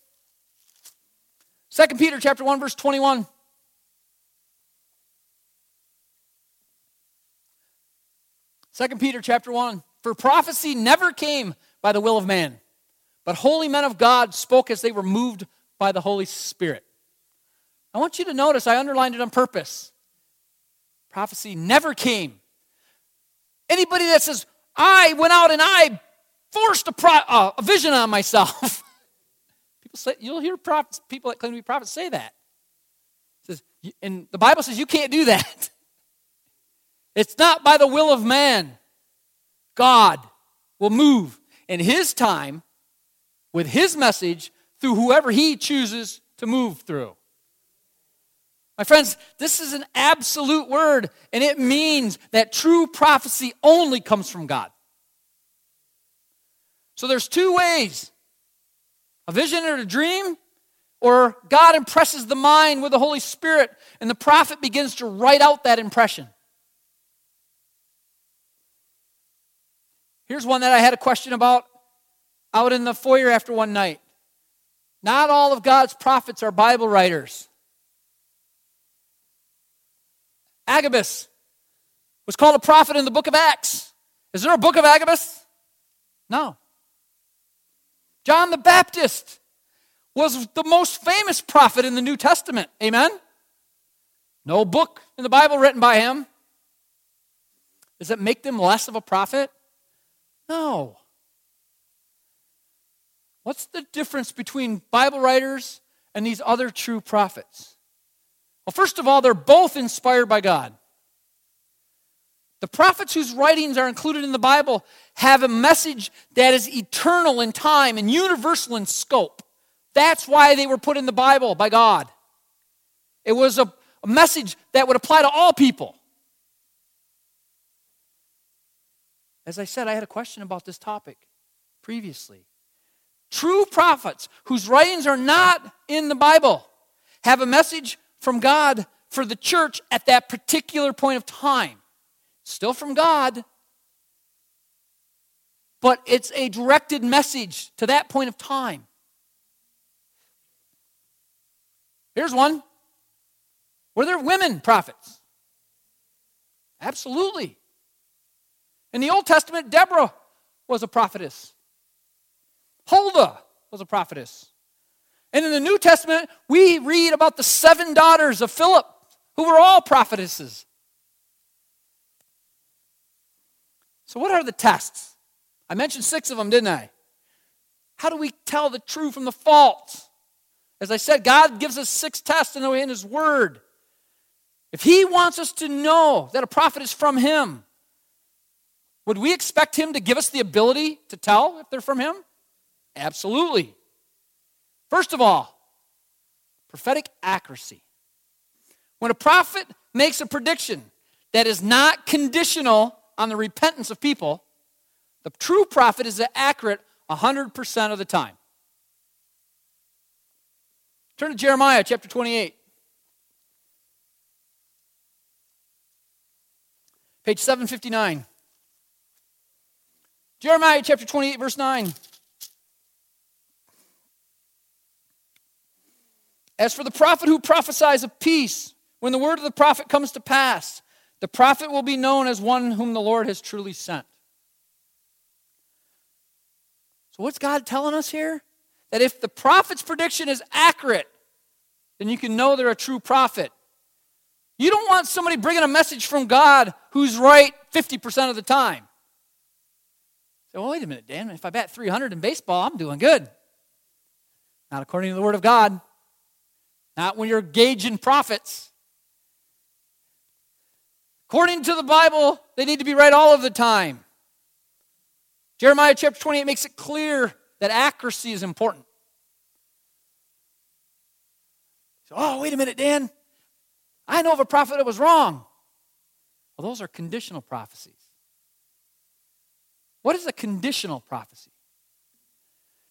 [1.71, 3.25] 2 Peter chapter 1 verse 21.
[8.73, 9.83] Second Peter chapter 1.
[10.03, 12.59] For prophecy never came by the will of man,
[13.25, 15.45] but holy men of God spoke as they were moved
[15.77, 16.83] by the Holy Spirit.
[17.93, 19.91] I want you to notice I underlined it on purpose.
[21.11, 22.39] Prophecy never came.
[23.69, 25.99] Anybody that says, I went out and I
[26.51, 28.59] forced a, pro- uh, a vision on myself.
[29.81, 32.33] people say, you'll hear prophets, people that claim to be prophets say that.
[33.43, 33.61] says,
[34.01, 35.69] and the Bible says you can't do that.
[37.13, 38.77] It's not by the will of man.
[39.75, 40.19] God
[40.79, 42.63] will move in His time
[43.53, 47.15] with His message through whoever He chooses to move through.
[48.77, 54.29] My friends, this is an absolute word, and it means that true prophecy only comes
[54.29, 54.71] from God.
[56.95, 58.11] So there's two ways
[59.27, 60.35] a vision or a dream,
[60.99, 65.41] or God impresses the mind with the Holy Spirit, and the prophet begins to write
[65.41, 66.27] out that impression.
[70.31, 71.65] Here's one that I had a question about
[72.53, 73.99] out in the foyer after one night.
[75.03, 77.49] Not all of God's prophets are Bible writers.
[80.65, 81.27] Agabus
[82.25, 83.91] was called a prophet in the book of Acts.
[84.33, 85.45] Is there a book of Agabus?
[86.29, 86.55] No.
[88.23, 89.41] John the Baptist
[90.15, 92.69] was the most famous prophet in the New Testament.
[92.81, 93.11] Amen?
[94.45, 96.25] No book in the Bible written by him.
[97.99, 99.51] Does it make them less of a prophet?
[100.51, 100.97] No.
[103.43, 105.79] What's the difference between Bible writers
[106.13, 107.77] and these other true prophets?
[108.65, 110.73] Well, first of all, they're both inspired by God.
[112.59, 117.39] The prophets whose writings are included in the Bible have a message that is eternal
[117.39, 119.41] in time and universal in scope.
[119.95, 122.09] That's why they were put in the Bible by God.
[123.23, 125.95] It was a, a message that would apply to all people.
[129.45, 131.27] As I said, I had a question about this topic
[131.81, 132.45] previously.
[133.31, 136.67] True prophets whose writings are not in the Bible
[137.23, 141.77] have a message from God for the church at that particular point of time.
[142.43, 143.43] Still from God,
[145.81, 148.87] but it's a directed message to that point of time.
[152.15, 152.61] Here's one.
[153.95, 155.21] Were there women prophets?
[156.79, 157.57] Absolutely.
[158.93, 160.13] In the Old Testament, Deborah
[160.67, 161.53] was a prophetess.
[162.87, 163.39] Huldah
[163.71, 164.47] was a prophetess.
[165.33, 168.85] And in the New Testament, we read about the seven daughters of Philip,
[169.37, 170.65] who were all prophetesses.
[174.05, 175.15] So, what are the tests?
[175.69, 176.89] I mentioned six of them, didn't I?
[177.95, 180.09] How do we tell the true from the false?
[180.81, 183.61] As I said, God gives us six tests in His Word.
[184.73, 187.63] If He wants us to know that a prophet is from Him,
[189.11, 192.15] would we expect Him to give us the ability to tell if they're from Him?
[192.95, 193.75] Absolutely.
[194.89, 195.53] First of all,
[196.69, 197.83] prophetic accuracy.
[198.99, 200.91] When a prophet makes a prediction
[201.33, 204.45] that is not conditional on the repentance of people,
[205.23, 208.37] the true prophet is accurate 100% of the time.
[211.17, 212.55] Turn to Jeremiah chapter 28.
[217.25, 218.25] Page 759.
[220.41, 221.93] Jeremiah chapter 28, verse 9.
[226.57, 230.11] As for the prophet who prophesies of peace, when the word of the prophet comes
[230.13, 230.81] to pass,
[231.19, 234.05] the prophet will be known as one whom the Lord has truly sent.
[237.11, 238.41] So, what's God telling us here?
[238.91, 241.07] That if the prophet's prediction is accurate,
[241.99, 243.51] then you can know they're a true prophet.
[244.57, 248.87] You don't want somebody bringing a message from God who's right 50% of the time.
[250.53, 251.29] So, well, wait a minute, Dan.
[251.29, 253.29] If I bat 300 in baseball, I'm doing good.
[254.69, 255.79] Not according to the Word of God.
[256.97, 258.71] Not when you're gauging prophets.
[261.29, 264.03] According to the Bible, they need to be right all of the time.
[265.59, 268.83] Jeremiah chapter 28 makes it clear that accuracy is important.
[272.09, 273.09] So, oh, wait a minute, Dan.
[274.07, 275.45] I know of a prophet that was wrong.
[276.57, 278.00] Well, those are conditional prophecies.
[280.01, 281.51] What is a conditional prophecy?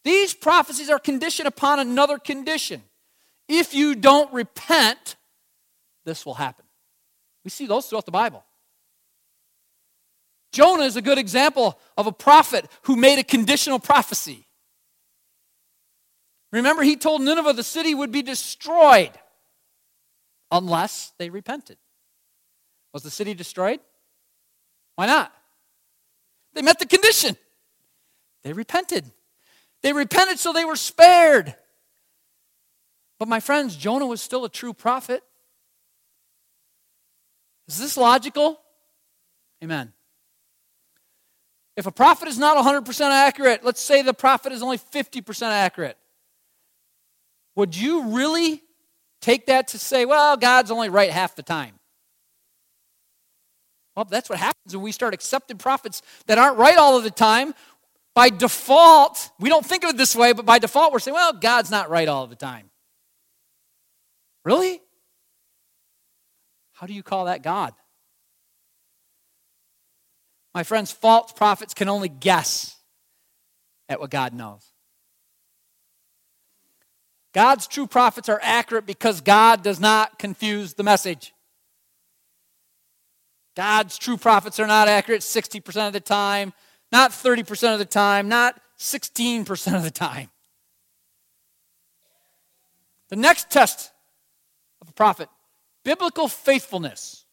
[0.05, 2.83] These prophecies are conditioned upon another condition.
[3.49, 5.17] If you don't repent,
[6.05, 6.65] this will happen.
[7.45, 8.45] We see those throughout the Bible.
[10.53, 14.47] Jonah is a good example of a prophet who made a conditional prophecy.
[16.53, 19.13] Remember, he told Nineveh the city would be destroyed
[20.51, 21.77] unless they repented.
[22.93, 23.81] Was the city destroyed?
[24.97, 25.33] Why not?
[26.55, 27.37] They met the condition.
[28.43, 29.05] They repented.
[29.83, 31.55] They repented so they were spared.
[33.19, 35.23] But my friends, Jonah was still a true prophet.
[37.69, 38.61] Is this logical?
[39.63, 39.93] Amen.
[41.77, 45.97] If a prophet is not 100% accurate, let's say the prophet is only 50% accurate,
[47.55, 48.63] would you really
[49.21, 51.80] take that to say, well, God's only right half the time?
[54.01, 57.11] Well, that's what happens when we start accepting prophets that aren't right all of the
[57.11, 57.55] time.
[58.15, 61.35] By default, we don't think of it this way, but by default, we're saying, well,
[61.35, 62.71] God's not right all of the time.
[64.43, 64.81] Really?
[66.73, 67.75] How do you call that God?
[70.55, 72.79] My friends, false prophets can only guess
[73.87, 74.65] at what God knows.
[77.35, 81.35] God's true prophets are accurate because God does not confuse the message.
[83.61, 86.55] God's true prophets are not accurate 60% of the time.
[86.91, 90.31] not 30% of the time, not 16% of the time.
[93.11, 93.93] The next test
[94.81, 95.29] of a prophet
[95.85, 97.27] biblical faithfulness.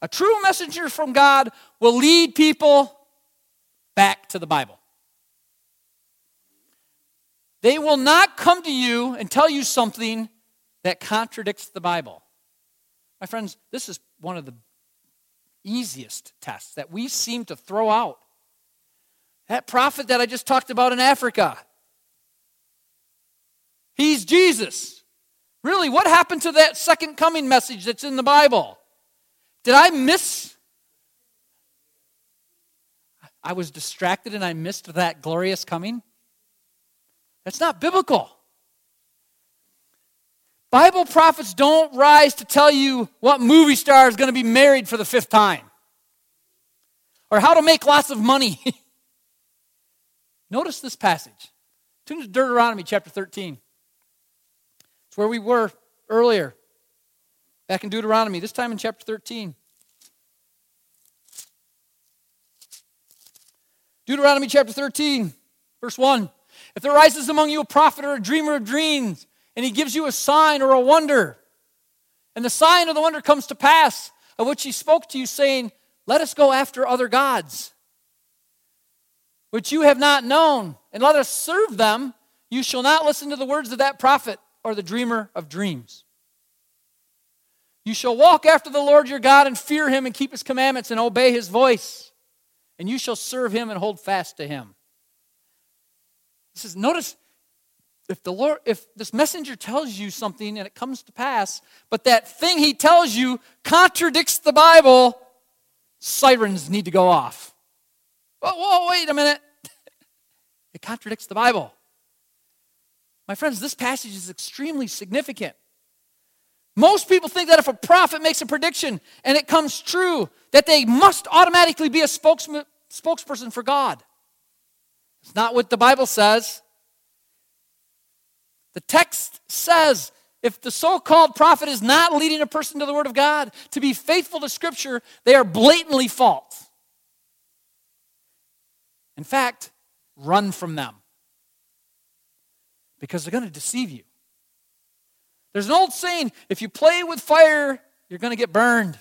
[0.00, 1.50] A true messenger from God
[1.80, 2.96] will lead people
[3.96, 4.78] back to the Bible.
[7.62, 10.28] They will not come to you and tell you something
[10.84, 12.22] that contradicts the Bible.
[13.20, 14.54] My friends, this is one of the
[15.66, 18.18] easiest tests that we seem to throw out.
[19.48, 21.58] That prophet that I just talked about in Africa,
[23.94, 25.02] he's Jesus.
[25.62, 28.78] Really, what happened to that second coming message that's in the Bible?
[29.64, 30.56] Did I miss?
[33.42, 36.02] I was distracted and I missed that glorious coming?
[37.44, 38.35] That's not biblical.
[40.76, 44.86] Bible prophets don't rise to tell you what movie star is going to be married
[44.86, 45.62] for the fifth time
[47.30, 48.60] or how to make lots of money.
[50.50, 51.50] Notice this passage.
[52.04, 53.56] Turn to Deuteronomy chapter 13.
[55.08, 55.72] It's where we were
[56.10, 56.54] earlier,
[57.68, 59.54] back in Deuteronomy, this time in chapter 13.
[64.04, 65.32] Deuteronomy chapter 13,
[65.80, 66.28] verse 1.
[66.74, 69.26] If there rises among you a prophet or a dreamer of dreams,
[69.56, 71.38] and he gives you a sign or a wonder,
[72.36, 75.26] and the sign or the wonder comes to pass, of which he spoke to you,
[75.26, 75.72] saying,
[76.06, 77.72] Let us go after other gods,
[79.50, 82.12] which you have not known, and let us serve them,
[82.50, 86.04] you shall not listen to the words of that prophet or the dreamer of dreams.
[87.84, 90.90] You shall walk after the Lord your God and fear him and keep his commandments
[90.90, 92.12] and obey his voice,
[92.78, 94.74] and you shall serve him and hold fast to him.
[96.52, 97.16] He says, notice
[98.08, 102.04] if the Lord, if this messenger tells you something and it comes to pass, but
[102.04, 105.18] that thing he tells you contradicts the Bible,
[105.98, 107.54] sirens need to go off.
[108.40, 109.40] Whoa, whoa wait a minute.
[110.74, 111.72] it contradicts the Bible.
[113.26, 115.54] My friends, this passage is extremely significant.
[116.76, 120.66] Most people think that if a prophet makes a prediction and it comes true, that
[120.66, 124.02] they must automatically be a spokesman, spokesperson for God.
[125.22, 126.62] It's not what the Bible says.
[128.76, 130.12] The text says
[130.42, 133.50] if the so called prophet is not leading a person to the Word of God
[133.70, 136.68] to be faithful to Scripture, they are blatantly false.
[139.16, 139.72] In fact,
[140.14, 140.94] run from them
[143.00, 144.02] because they're going to deceive you.
[145.54, 148.98] There's an old saying if you play with fire, you're going to get burned.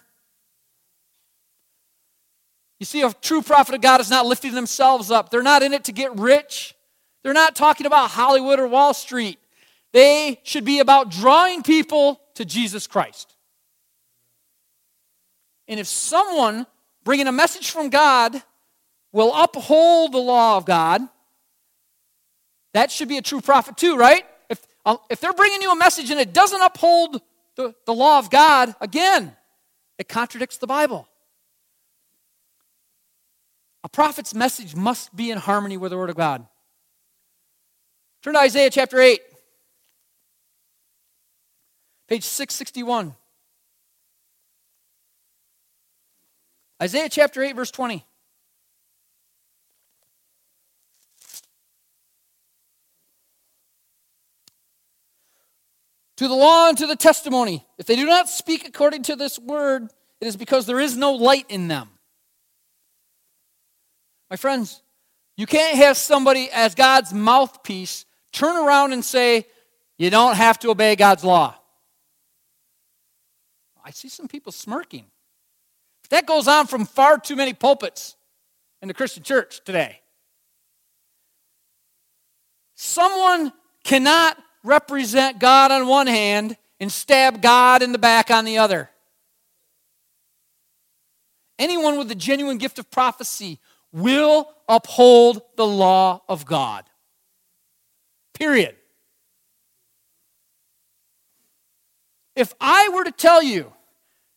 [2.80, 5.32] You see, a true prophet of God is not lifting themselves up.
[5.32, 6.76] They're not in it to get rich.
[7.24, 9.38] They're not talking about Hollywood or Wall Street.
[9.96, 13.34] They should be about drawing people to Jesus Christ.
[15.70, 16.68] And if someone
[17.06, 18.36] bringing a message from God
[19.14, 21.02] will uphold the law of God,
[22.74, 24.26] that should be a true prophet too, right?
[24.50, 27.22] If, uh, if they're bringing you a message and it doesn't uphold
[27.56, 29.34] the, the law of God, again,
[29.98, 31.08] it contradicts the Bible.
[33.86, 36.46] A prophet's message must be in harmony with the Word of God.
[38.22, 39.22] Turn to Isaiah chapter 8,
[42.08, 43.16] page 661.
[46.82, 48.06] Isaiah chapter 8, verse 20.
[56.18, 57.66] To the law and to the testimony.
[57.78, 59.90] If they do not speak according to this word,
[60.22, 61.90] it is because there is no light in them.
[64.30, 64.82] My friends,
[65.38, 69.46] you can't have somebody as God's mouthpiece turn around and say,
[69.98, 71.56] you don't have to obey God's law.
[73.86, 75.06] I see some people smirking.
[76.10, 78.16] That goes on from far too many pulpits
[78.82, 80.02] in the Christian church today.
[82.74, 88.58] Someone cannot represent God on one hand and stab God in the back on the
[88.58, 88.90] other.
[91.60, 93.60] Anyone with a genuine gift of prophecy
[93.92, 96.84] will uphold the law of God.
[98.34, 98.76] Period.
[102.36, 103.72] If I were to tell you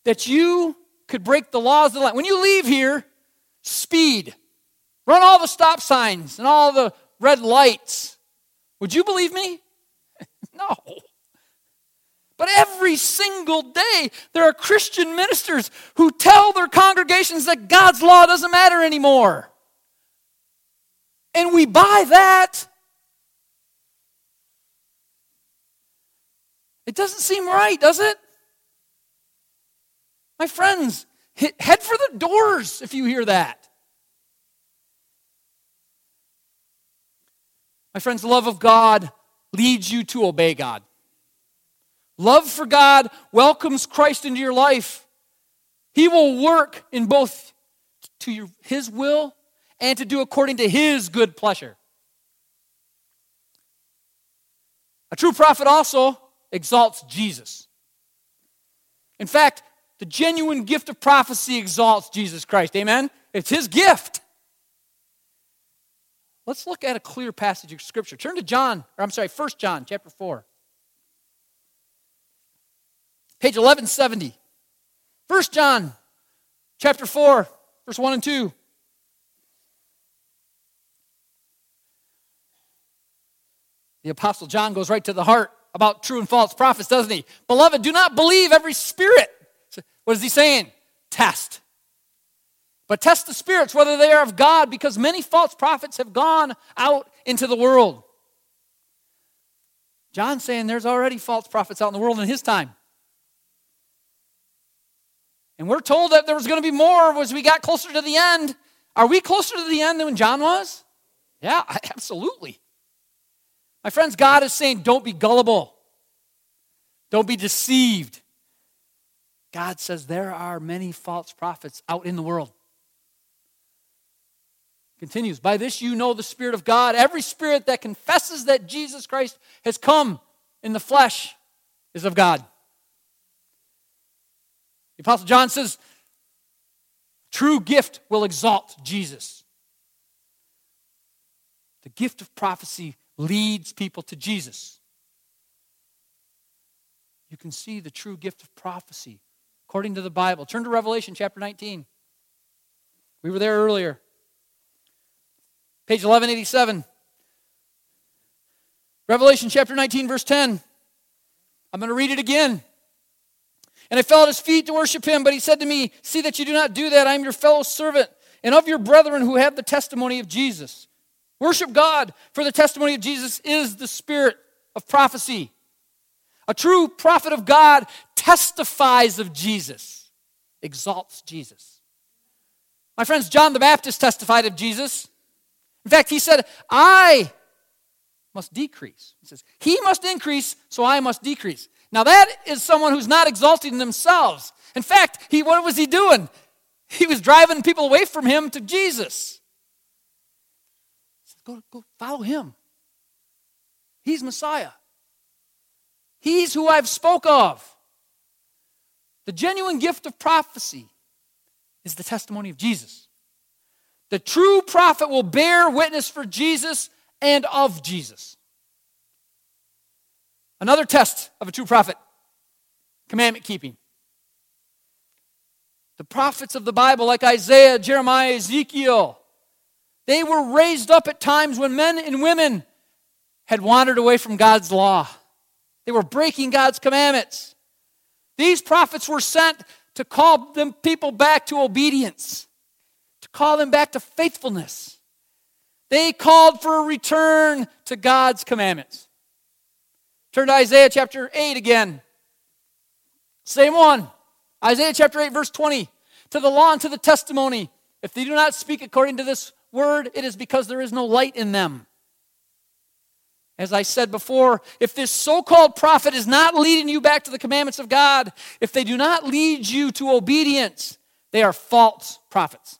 [0.09, 0.75] that you
[1.07, 3.05] could break the laws of the land, when you leave here,
[3.61, 4.35] speed,
[5.05, 8.17] run all the stop signs and all the red lights,
[8.79, 9.59] would you believe me?
[10.55, 10.75] no.
[12.39, 18.25] But every single day, there are Christian ministers who tell their congregations that God's law
[18.25, 19.51] doesn't matter anymore.
[21.35, 22.67] And we buy that.
[26.87, 28.17] It doesn't seem right, does it?
[30.39, 33.67] My friends, head for the doors if you hear that.
[37.93, 39.11] My friends, love of God
[39.51, 40.81] leads you to obey God.
[42.17, 45.05] Love for God welcomes Christ into your life.
[45.93, 47.53] He will work in both
[48.21, 49.35] to your, His will
[49.79, 51.77] and to do according to His good pleasure.
[55.11, 56.19] A true prophet also
[56.51, 57.67] exalts Jesus.
[59.19, 59.63] In fact,
[59.99, 62.75] the genuine gift of prophecy exalts Jesus Christ.
[62.75, 63.09] Amen?
[63.33, 64.21] It's His gift.
[66.47, 68.15] Let's look at a clear passage of Scripture.
[68.15, 70.45] Turn to John, or I'm sorry, 1 John chapter 4.
[73.39, 74.33] Page 1170.
[75.27, 75.93] 1 John
[76.79, 77.47] chapter 4,
[77.85, 78.51] verse 1 and 2.
[84.03, 87.25] The Apostle John goes right to the heart about true and false prophets, doesn't he?
[87.47, 89.29] Beloved, do not believe every spirit.
[90.09, 90.71] What is he saying?
[91.11, 91.61] Test.
[92.87, 96.53] But test the spirits whether they are of God, because many false prophets have gone
[96.75, 98.01] out into the world.
[100.11, 102.71] John's saying there's already false prophets out in the world in his time.
[105.59, 108.01] And we're told that there was going to be more as we got closer to
[108.01, 108.55] the end.
[108.95, 110.83] Are we closer to the end than when John was?
[111.39, 112.59] Yeah, absolutely.
[113.83, 115.75] My friends, God is saying don't be gullible,
[117.11, 118.21] don't be deceived.
[119.51, 122.51] God says there are many false prophets out in the world.
[124.99, 126.93] Continues, by this you know the Spirit of God.
[126.93, 130.19] Every spirit that confesses that Jesus Christ has come
[130.61, 131.35] in the flesh
[131.93, 132.43] is of God.
[134.97, 135.77] The Apostle John says,
[137.31, 139.45] true gift will exalt Jesus.
[141.83, 144.79] The gift of prophecy leads people to Jesus.
[147.29, 149.21] You can see the true gift of prophecy
[149.69, 150.47] according to the Bible.
[150.47, 151.85] Turn to Revelation chapter 19.
[153.21, 153.99] We were there earlier.
[155.85, 156.83] Page 1187.
[159.07, 160.59] Revelation chapter 19, verse 10.
[161.71, 162.63] I'm going to read it again.
[163.91, 166.21] And I fell at his feet to worship him, but he said to me, See
[166.21, 167.05] that you do not do that.
[167.05, 168.09] I am your fellow servant
[168.43, 170.87] and of your brethren who have the testimony of Jesus.
[171.39, 174.35] Worship God, for the testimony of Jesus is the spirit
[174.75, 175.51] of prophecy.
[176.49, 177.85] A true prophet of God
[178.29, 180.11] testifies of Jesus,
[180.61, 181.81] exalts Jesus.
[182.95, 185.07] My friends, John the Baptist testified of Jesus.
[185.83, 187.31] In fact, he said, I
[188.35, 189.15] must decrease.
[189.19, 191.69] He says, He must increase, so I must decrease.
[191.91, 194.53] Now, that is someone who's not exalting themselves.
[194.75, 196.29] In fact, he, what was he doing?
[196.87, 199.41] He was driving people away from him to Jesus.
[201.25, 202.53] he Go, go follow him.
[204.03, 204.71] He's Messiah.
[206.19, 207.75] He's who I've spoke of.
[209.29, 210.87] The genuine gift of prophecy
[211.85, 213.07] is the testimony of Jesus.
[214.09, 216.89] The true prophet will bear witness for Jesus
[217.21, 218.37] and of Jesus.
[220.59, 221.95] Another test of a true prophet
[223.07, 223.77] commandment keeping.
[225.99, 229.19] The prophets of the Bible, like Isaiah, Jeremiah, Ezekiel,
[230.07, 232.63] they were raised up at times when men and women
[233.45, 235.07] had wandered away from God's law.
[235.85, 237.53] They were breaking God's commandments.
[238.39, 239.61] These prophets were sent
[239.95, 242.47] to call them people back to obedience,
[243.21, 244.97] to call them back to faithfulness.
[245.89, 249.09] They called for a return to God's commandments.
[250.31, 252.01] Turn to Isaiah chapter 8 again.
[253.43, 254.07] Same one.
[254.63, 255.89] Isaiah chapter 8, verse 20.
[256.29, 257.69] To the law and to the testimony.
[258.01, 261.03] If they do not speak according to this word, it is because there is no
[261.03, 261.87] light in them.
[263.59, 267.31] As I said before, if this so called prophet is not leading you back to
[267.31, 268.31] the commandments of God,
[268.61, 270.97] if they do not lead you to obedience,
[271.33, 272.79] they are false prophets.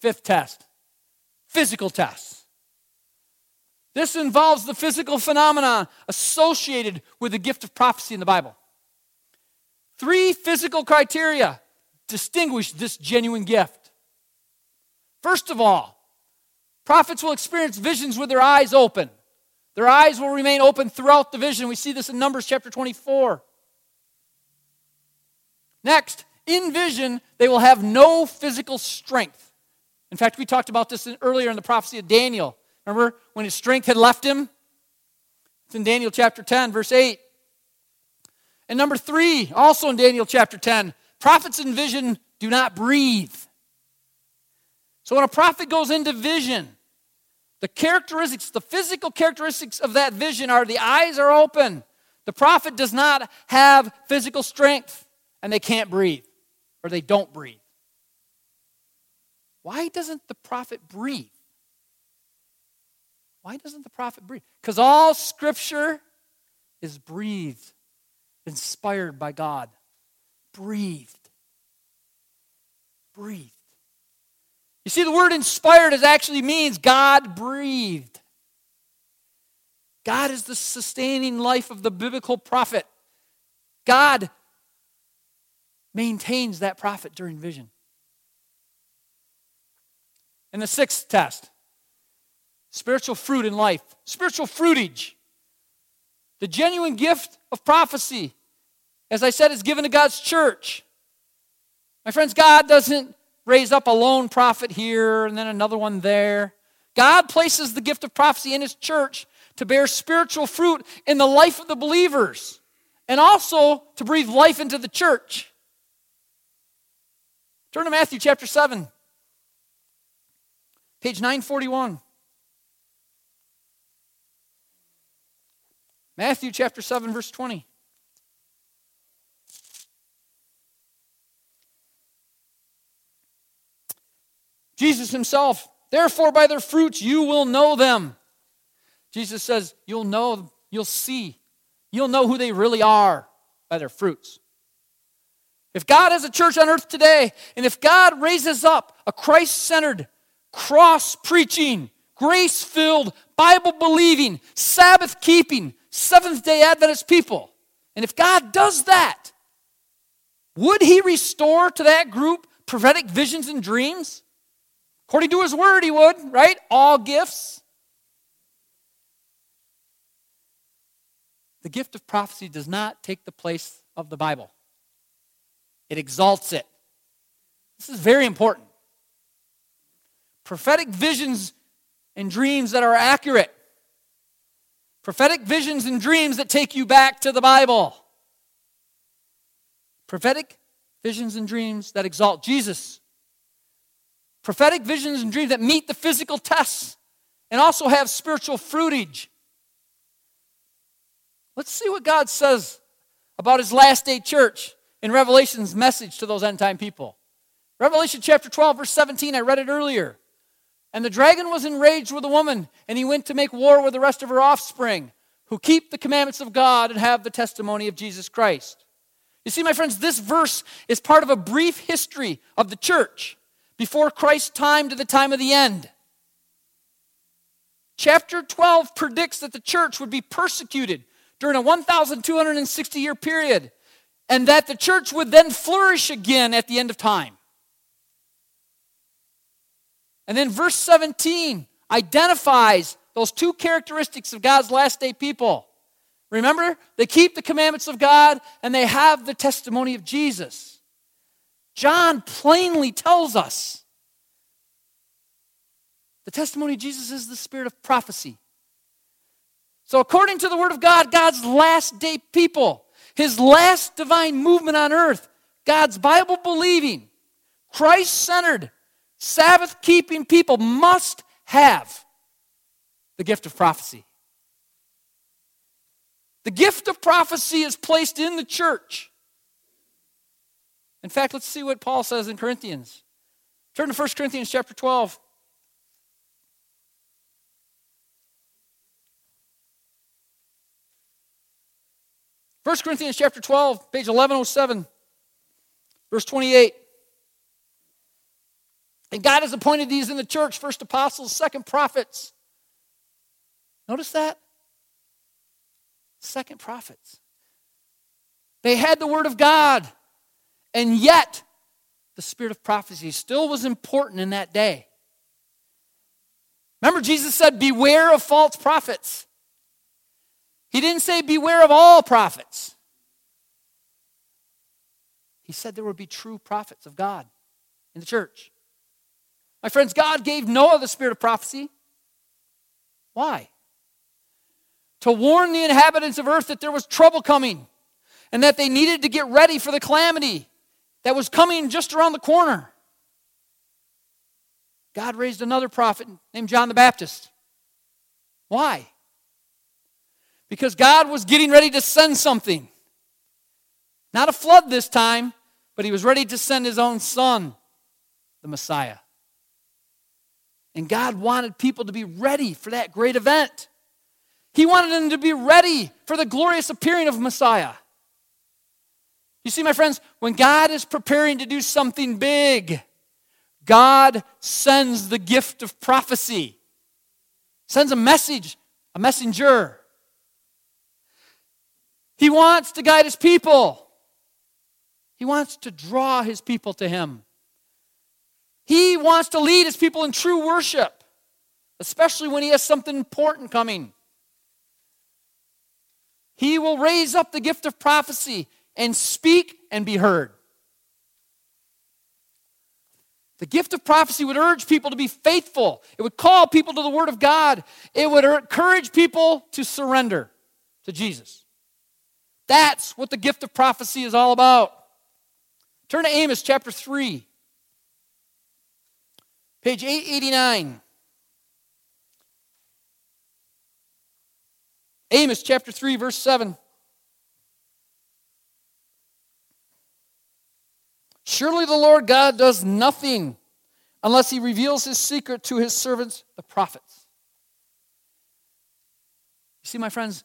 [0.00, 0.64] Fifth test
[1.48, 2.44] physical tests.
[3.94, 8.54] This involves the physical phenomena associated with the gift of prophecy in the Bible.
[9.98, 11.60] Three physical criteria
[12.06, 13.90] distinguish this genuine gift.
[15.22, 15.97] First of all,
[16.88, 19.10] prophets will experience visions with their eyes open.
[19.74, 21.68] Their eyes will remain open throughout the vision.
[21.68, 23.42] We see this in Numbers chapter 24.
[25.84, 29.52] Next, in vision, they will have no physical strength.
[30.10, 32.56] In fact, we talked about this earlier in the prophecy of Daniel.
[32.86, 34.48] Remember when his strength had left him?
[35.66, 37.20] It's in Daniel chapter 10, verse 8.
[38.70, 43.36] And number three, also in Daniel chapter 10, prophets in vision do not breathe.
[45.02, 46.76] So when a prophet goes into vision,
[47.60, 51.82] the characteristics, the physical characteristics of that vision are the eyes are open.
[52.26, 55.06] The prophet does not have physical strength
[55.42, 56.24] and they can't breathe
[56.84, 57.60] or they don't breathe.
[59.62, 61.26] why doesn't the prophet breathe?
[63.42, 64.42] Why doesn't the prophet breathe?
[64.60, 66.00] Because all scripture
[66.82, 67.72] is breathed,
[68.46, 69.70] inspired by God.
[70.52, 71.30] Breathed.
[73.14, 73.57] Breathed.
[74.88, 78.20] You see, the word inspired is actually means God breathed.
[80.02, 82.86] God is the sustaining life of the biblical prophet.
[83.86, 84.30] God
[85.92, 87.68] maintains that prophet during vision.
[90.54, 91.50] And the sixth test
[92.70, 95.12] spiritual fruit in life, spiritual fruitage.
[96.40, 98.32] The genuine gift of prophecy,
[99.10, 100.82] as I said, is given to God's church.
[102.06, 103.14] My friends, God doesn't
[103.48, 106.54] raise up a lone prophet here and then another one there.
[106.94, 109.26] God places the gift of prophecy in His church
[109.56, 112.60] to bear spiritual fruit in the life of the believers
[113.08, 115.52] and also to breathe life into the church.
[117.72, 118.86] Turn to Matthew chapter 7,
[121.00, 122.00] page 941.
[126.16, 127.64] Matthew chapter 7, verse 20.
[134.78, 138.16] Jesus himself, therefore by their fruits you will know them.
[139.12, 141.40] Jesus says, You'll know, you'll see,
[141.90, 143.28] you'll know who they really are
[143.68, 144.38] by their fruits.
[145.74, 149.56] If God has a church on earth today, and if God raises up a Christ
[149.56, 150.06] centered,
[150.52, 157.52] cross preaching, grace filled, Bible believing, Sabbath keeping, Seventh day Adventist people,
[157.96, 159.32] and if God does that,
[160.56, 164.22] would He restore to that group prophetic visions and dreams?
[165.08, 166.58] According to His word, He would, right?
[166.70, 167.62] All gifts.
[171.62, 174.50] The gift of prophecy does not take the place of the Bible,
[175.88, 176.66] it exalts it.
[177.78, 178.66] This is very important.
[180.44, 181.52] Prophetic visions
[182.16, 183.54] and dreams that are accurate,
[185.02, 187.94] prophetic visions and dreams that take you back to the Bible,
[190.06, 190.58] prophetic
[191.04, 192.97] visions and dreams that exalt Jesus,
[194.48, 196.96] prophetic visions and dreams that meet the physical tests
[197.50, 199.26] and also have spiritual fruitage.
[201.54, 202.80] Let's see what God says
[203.38, 207.18] about his last day church in Revelation's message to those end time people.
[207.78, 210.16] Revelation chapter 12, verse 17, I read it earlier.
[210.94, 213.92] And the dragon was enraged with the woman, and he went to make war with
[213.92, 215.12] the rest of her offspring,
[215.48, 218.86] who keep the commandments of God and have the testimony of Jesus Christ.
[219.44, 223.37] You see, my friends, this verse is part of a brief history of the church
[223.78, 225.88] before Christ's time to the time of the end.
[227.96, 231.04] Chapter 12 predicts that the church would be persecuted
[231.40, 233.70] during a 1,260 year period,
[234.28, 237.38] and that the church would then flourish again at the end of time.
[240.26, 245.66] And then verse 17 identifies those two characteristics of God's last day people.
[246.30, 250.77] Remember, they keep the commandments of God and they have the testimony of Jesus.
[251.78, 253.84] John plainly tells us
[256.24, 258.36] the testimony of Jesus is the spirit of prophecy.
[259.84, 264.76] So, according to the Word of God, God's last day people, His last divine movement
[264.76, 265.28] on earth,
[265.66, 267.10] God's Bible believing,
[267.72, 268.72] Christ centered,
[269.18, 272.04] Sabbath keeping people must have
[273.18, 274.04] the gift of prophecy.
[276.42, 279.12] The gift of prophecy is placed in the church.
[281.02, 283.02] In fact, let's see what Paul says in Corinthians.
[283.74, 285.18] Turn to 1 Corinthians chapter 12.
[292.68, 294.86] 1 Corinthians chapter 12, page 1107,
[296.10, 296.74] verse 28.
[299.10, 302.34] And God has appointed these in the church first apostles, second prophets.
[303.88, 304.38] Notice that?
[306.20, 307.20] Second prophets.
[308.62, 309.88] They had the word of God,
[310.74, 311.42] and yet
[312.16, 314.88] the spirit of prophecy still was important in that day.
[316.82, 319.26] Remember, Jesus said, Beware of false prophets.
[320.70, 322.74] He didn't say, Beware of all prophets.
[325.42, 327.26] He said there would be true prophets of God
[327.94, 328.50] in the church.
[329.62, 331.68] My friends, God gave Noah the spirit of prophecy.
[333.14, 333.48] Why?
[335.00, 337.66] To warn the inhabitants of earth that there was trouble coming
[338.30, 340.47] and that they needed to get ready for the calamity
[341.04, 342.70] that was coming just around the corner.
[344.94, 347.30] God raised another prophet named John the Baptist.
[348.48, 348.88] Why?
[350.48, 352.68] because God was getting ready to send something.
[354.14, 355.32] Not a flood this time,
[355.76, 357.54] but he was ready to send his own son,
[358.42, 358.96] the Messiah.
[360.74, 363.68] And God wanted people to be ready for that great event.
[364.54, 367.72] He wanted them to be ready for the glorious appearing of Messiah.
[369.48, 372.82] You see, my friends, when God is preparing to do something big,
[373.64, 376.58] God sends the gift of prophecy,
[377.66, 378.58] sends a message,
[378.94, 379.80] a messenger.
[382.18, 383.88] He wants to guide his people.
[385.16, 387.22] He wants to draw his people to him.
[388.66, 391.02] He wants to lead his people in true worship,
[391.80, 393.94] especially when he has something important coming.
[396.36, 398.46] He will raise up the gift of prophecy
[398.78, 400.32] and speak and be heard.
[403.40, 405.82] The gift of prophecy would urge people to be faithful.
[405.96, 407.62] It would call people to the Word of God.
[407.94, 410.30] It would encourage people to surrender
[410.84, 411.44] to Jesus.
[412.48, 414.72] That's what the gift of prophecy is all about.
[415.88, 417.24] Turn to Amos chapter 3,
[419.62, 420.80] page 889.
[425.10, 426.56] Amos chapter 3, verse 7.
[431.30, 433.36] Surely the Lord God does nothing
[434.02, 437.06] unless he reveals his secret to his servants, the prophets.
[439.62, 440.24] You see, my friends,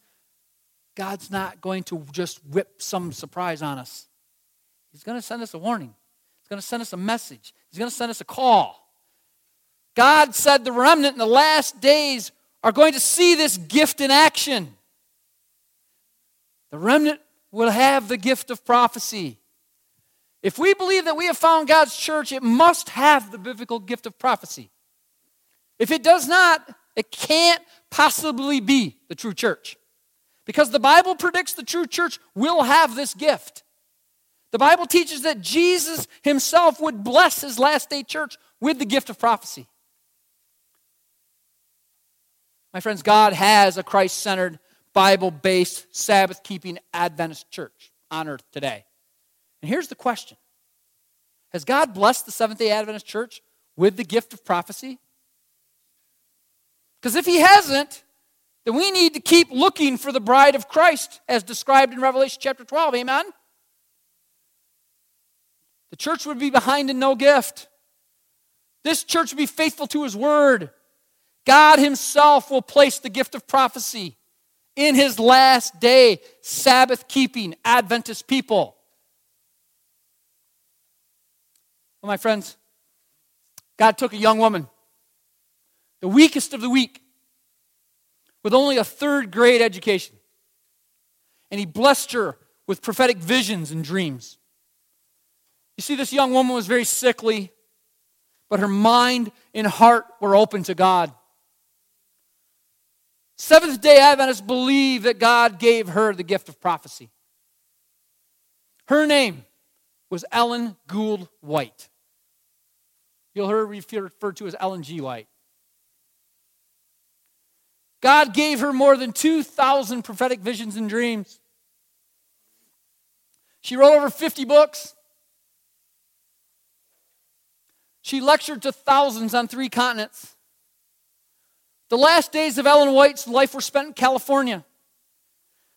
[0.95, 4.07] God's not going to just whip some surprise on us.
[4.93, 5.93] He's going to send us a warning.
[6.39, 7.53] He's going to send us a message.
[7.69, 8.89] He's going to send us a call.
[9.95, 12.31] God said the remnant in the last days
[12.63, 14.73] are going to see this gift in action.
[16.71, 17.19] The remnant
[17.51, 19.39] will have the gift of prophecy.
[20.43, 24.05] If we believe that we have found God's church, it must have the biblical gift
[24.05, 24.69] of prophecy.
[25.79, 26.61] If it does not,
[26.97, 29.77] it can't possibly be the true church.
[30.45, 33.63] Because the Bible predicts the true church will have this gift.
[34.51, 39.09] The Bible teaches that Jesus himself would bless his last day church with the gift
[39.09, 39.67] of prophecy.
[42.73, 44.59] My friends, God has a Christ centered,
[44.93, 48.85] Bible based, Sabbath keeping Adventist church on earth today.
[49.63, 50.37] And here's the question
[51.53, 53.41] Has God blessed the Seventh day Adventist church
[53.77, 54.99] with the gift of prophecy?
[57.01, 58.03] Because if He hasn't,
[58.65, 62.39] then we need to keep looking for the bride of Christ as described in Revelation
[62.41, 62.95] chapter 12.
[62.95, 63.25] Amen?
[65.91, 67.69] The church would be behind in no gift.
[68.83, 70.71] This church would be faithful to his word.
[71.45, 74.17] God himself will place the gift of prophecy
[74.75, 78.75] in his last day, Sabbath keeping Adventist people.
[82.03, 82.57] Well, my friends,
[83.77, 84.67] God took a young woman,
[86.01, 87.01] the weakest of the weak,
[88.43, 90.17] with only a third grade education,
[91.49, 92.37] and he blessed her
[92.67, 94.37] with prophetic visions and dreams.
[95.77, 97.53] You see, this young woman was very sickly,
[98.49, 101.13] but her mind and heart were open to God.
[103.37, 107.11] Seventh day Adventists believe that God gave her the gift of prophecy.
[108.89, 109.45] Her name
[110.09, 111.87] was Ellen Gould White.
[113.33, 115.01] You'll hear referred to as Ellen G.
[115.01, 115.27] White.
[118.01, 121.39] God gave her more than 2,000 prophetic visions and dreams.
[123.61, 124.93] She wrote over 50 books.
[128.01, 130.35] She lectured to thousands on three continents.
[131.89, 134.65] The last days of Ellen White's life were spent in California.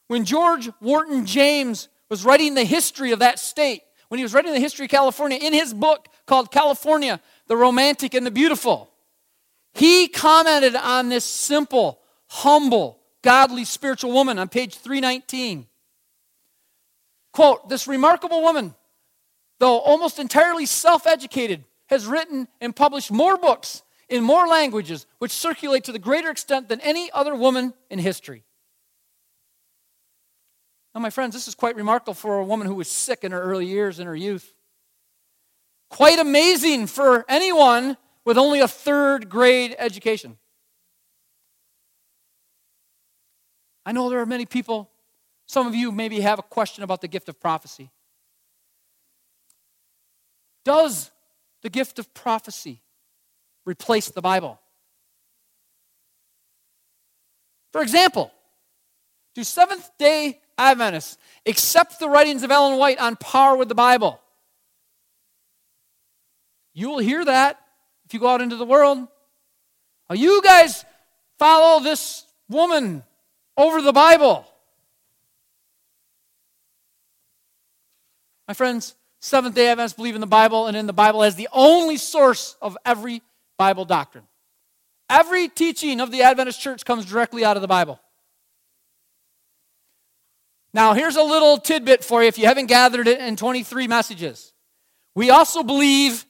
[0.08, 4.52] When George Wharton James was writing the history of that state, when he was writing
[4.52, 8.90] the history of California in his book called California, the Romantic and the Beautiful,
[9.74, 15.66] he commented on this simple, humble, godly, spiritual woman on page 319.
[17.32, 18.74] Quote, this remarkable woman,
[19.58, 25.32] though almost entirely self educated, has written and published more books in more languages, which
[25.32, 28.44] circulate to the greater extent than any other woman in history.
[30.94, 33.42] Now, my friends, this is quite remarkable for a woman who was sick in her
[33.42, 34.54] early years, in her youth.
[35.90, 40.36] Quite amazing for anyone with only a third grade education.
[43.84, 44.90] I know there are many people,
[45.46, 47.90] some of you maybe have a question about the gift of prophecy.
[50.64, 51.12] Does
[51.62, 52.82] the gift of prophecy
[53.64, 54.58] replace the Bible?
[57.72, 58.32] For example,
[59.36, 64.20] do Seventh day Adventists accept the writings of Ellen White on par with the Bible?
[66.76, 67.58] You will hear that
[68.04, 69.08] if you go out into the world.
[70.08, 70.84] Are you guys
[71.38, 73.02] follow this woman
[73.56, 74.46] over the Bible.
[78.46, 81.48] My friends, Seventh day Adventists believe in the Bible and in the Bible as the
[81.52, 83.22] only source of every
[83.56, 84.24] Bible doctrine.
[85.08, 87.98] Every teaching of the Adventist church comes directly out of the Bible.
[90.74, 94.52] Now, here's a little tidbit for you if you haven't gathered it in 23 messages.
[95.14, 96.25] We also believe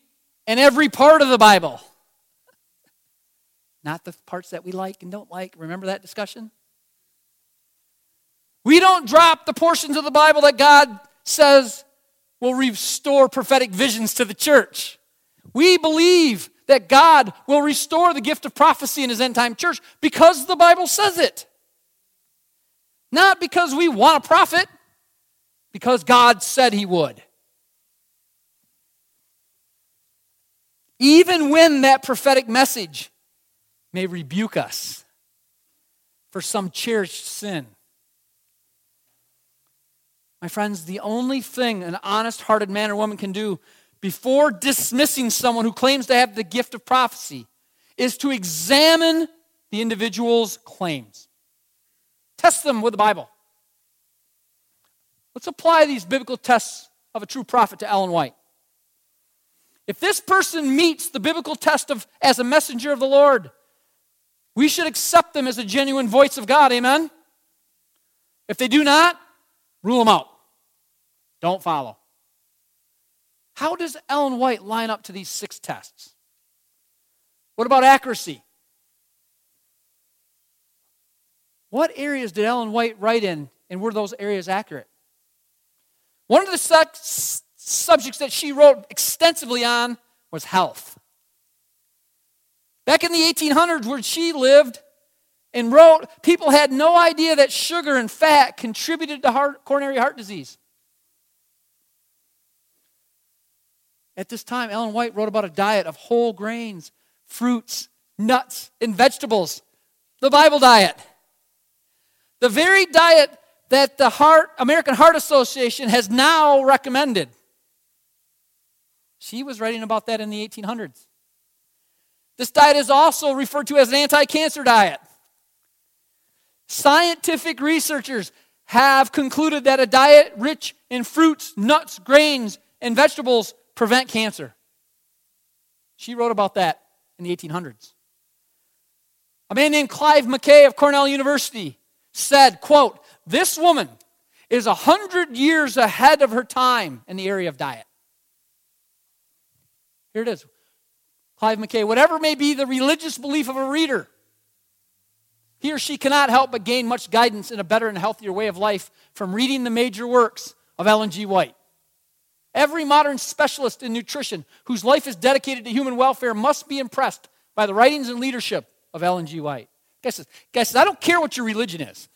[0.46, 1.80] in every part of the Bible,
[3.84, 5.54] not the parts that we like and don't like.
[5.56, 6.50] Remember that discussion?
[8.64, 11.84] We don't drop the portions of the Bible that God says
[12.40, 14.98] will restore prophetic visions to the church.
[15.54, 19.80] We believe that God will restore the gift of prophecy in his end time church
[20.00, 21.46] because the Bible says it.
[23.12, 24.66] Not because we want a prophet,
[25.72, 27.22] because God said he would.
[30.98, 33.10] Even when that prophetic message
[33.92, 35.04] may rebuke us
[36.30, 37.66] for some cherished sin.
[40.42, 43.58] My friends, the only thing an honest hearted man or woman can do
[44.00, 47.46] before dismissing someone who claims to have the gift of prophecy
[47.96, 49.28] is to examine
[49.70, 51.28] the individual's claims.
[52.36, 53.28] Test them with the Bible.
[55.34, 58.34] Let's apply these biblical tests of a true prophet to Ellen White.
[59.86, 63.50] If this person meets the biblical test of as a messenger of the Lord,
[64.54, 66.72] we should accept them as a genuine voice of God.
[66.72, 67.10] Amen?
[68.48, 69.20] If they do not,
[69.82, 70.28] rule them out.
[71.40, 71.98] Don't follow.
[73.54, 76.14] How does Ellen White line up to these six tests?
[77.54, 78.42] What about accuracy?
[81.70, 84.88] What areas did Ellen White write in, and were those areas accurate?
[86.26, 89.98] One of the su- subjects that she wrote extensively on
[90.30, 90.98] was health.
[92.84, 94.78] Back in the 1800s, where she lived
[95.52, 100.16] and wrote, people had no idea that sugar and fat contributed to heart, coronary heart
[100.16, 100.58] disease.
[104.16, 106.92] At this time, Ellen White wrote about a diet of whole grains,
[107.26, 107.88] fruits,
[108.18, 109.62] nuts, and vegetables.
[110.20, 110.96] The Bible diet.
[112.40, 113.36] The very diet
[113.68, 117.28] that the Heart, American Heart Association has now recommended.
[119.18, 121.06] She was writing about that in the 1800s.
[122.38, 125.00] This diet is also referred to as an anti cancer diet.
[126.68, 128.32] Scientific researchers
[128.66, 134.54] have concluded that a diet rich in fruits, nuts, grains, and vegetables prevent cancer.
[135.96, 136.82] She wrote about that
[137.18, 137.92] in the 1800s.
[139.48, 141.78] A man named Clive McCay of Cornell University
[142.12, 143.88] said, quote, this woman
[144.50, 147.85] is a hundred years ahead of her time in the area of diet.
[150.16, 150.46] Here it is.
[151.36, 151.86] Clive McCay.
[151.86, 154.08] whatever may be the religious belief of a reader,
[155.58, 158.46] he or she cannot help but gain much guidance in a better and healthier way
[158.46, 161.26] of life from reading the major works of Ellen G.
[161.26, 161.54] White.
[162.54, 167.28] Every modern specialist in nutrition whose life is dedicated to human welfare must be impressed
[167.54, 169.42] by the writings and leadership of Ellen G.
[169.42, 169.68] White.
[170.02, 172.08] Guy says, guy says I don't care what your religion is.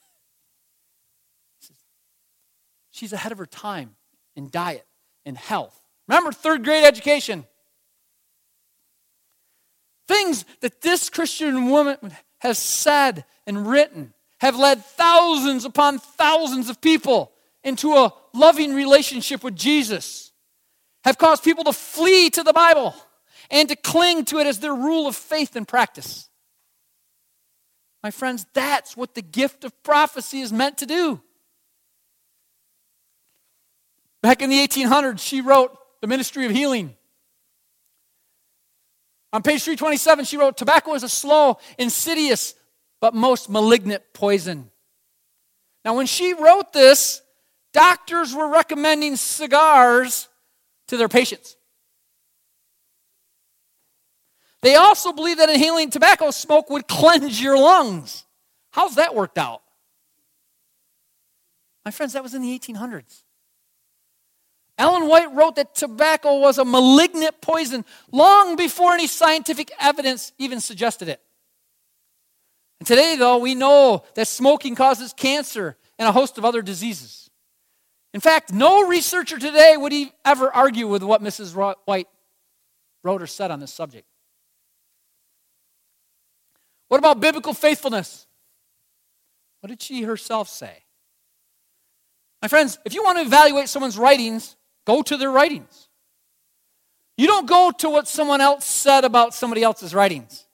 [2.92, 3.94] She's ahead of her time
[4.36, 4.86] in diet
[5.26, 5.78] and health.
[6.08, 7.44] Remember, third grade education.
[10.10, 11.96] Things that this Christian woman
[12.40, 17.30] has said and written have led thousands upon thousands of people
[17.62, 20.32] into a loving relationship with Jesus
[21.04, 22.92] have caused people to flee to the Bible
[23.52, 26.28] and to cling to it as their rule of faith and practice.
[28.02, 31.20] My friends, that's what the gift of prophecy is meant to do.
[34.24, 36.96] Back in the 1800s, she wrote The Ministry of Healing.
[39.32, 42.54] On page 327, she wrote Tobacco is a slow, insidious,
[43.00, 44.70] but most malignant poison.
[45.84, 47.22] Now, when she wrote this,
[47.72, 50.28] doctors were recommending cigars
[50.88, 51.56] to their patients.
[54.62, 58.24] They also believed that inhaling tobacco smoke would cleanse your lungs.
[58.72, 59.62] How's that worked out?
[61.84, 63.22] My friends, that was in the 1800s.
[64.80, 70.58] Ellen White wrote that tobacco was a malignant poison long before any scientific evidence even
[70.58, 71.20] suggested it.
[72.80, 77.28] And today, though, we know that smoking causes cancer and a host of other diseases.
[78.14, 79.92] In fact, no researcher today would
[80.24, 81.54] ever argue with what Mrs.
[81.84, 82.08] White
[83.04, 84.06] wrote or said on this subject.
[86.88, 88.26] What about biblical faithfulness?
[89.60, 90.84] What did she herself say?
[92.40, 94.56] My friends, if you want to evaluate someone's writings,
[94.90, 95.88] go to their writings.
[97.16, 100.46] You don't go to what someone else said about somebody else's writings.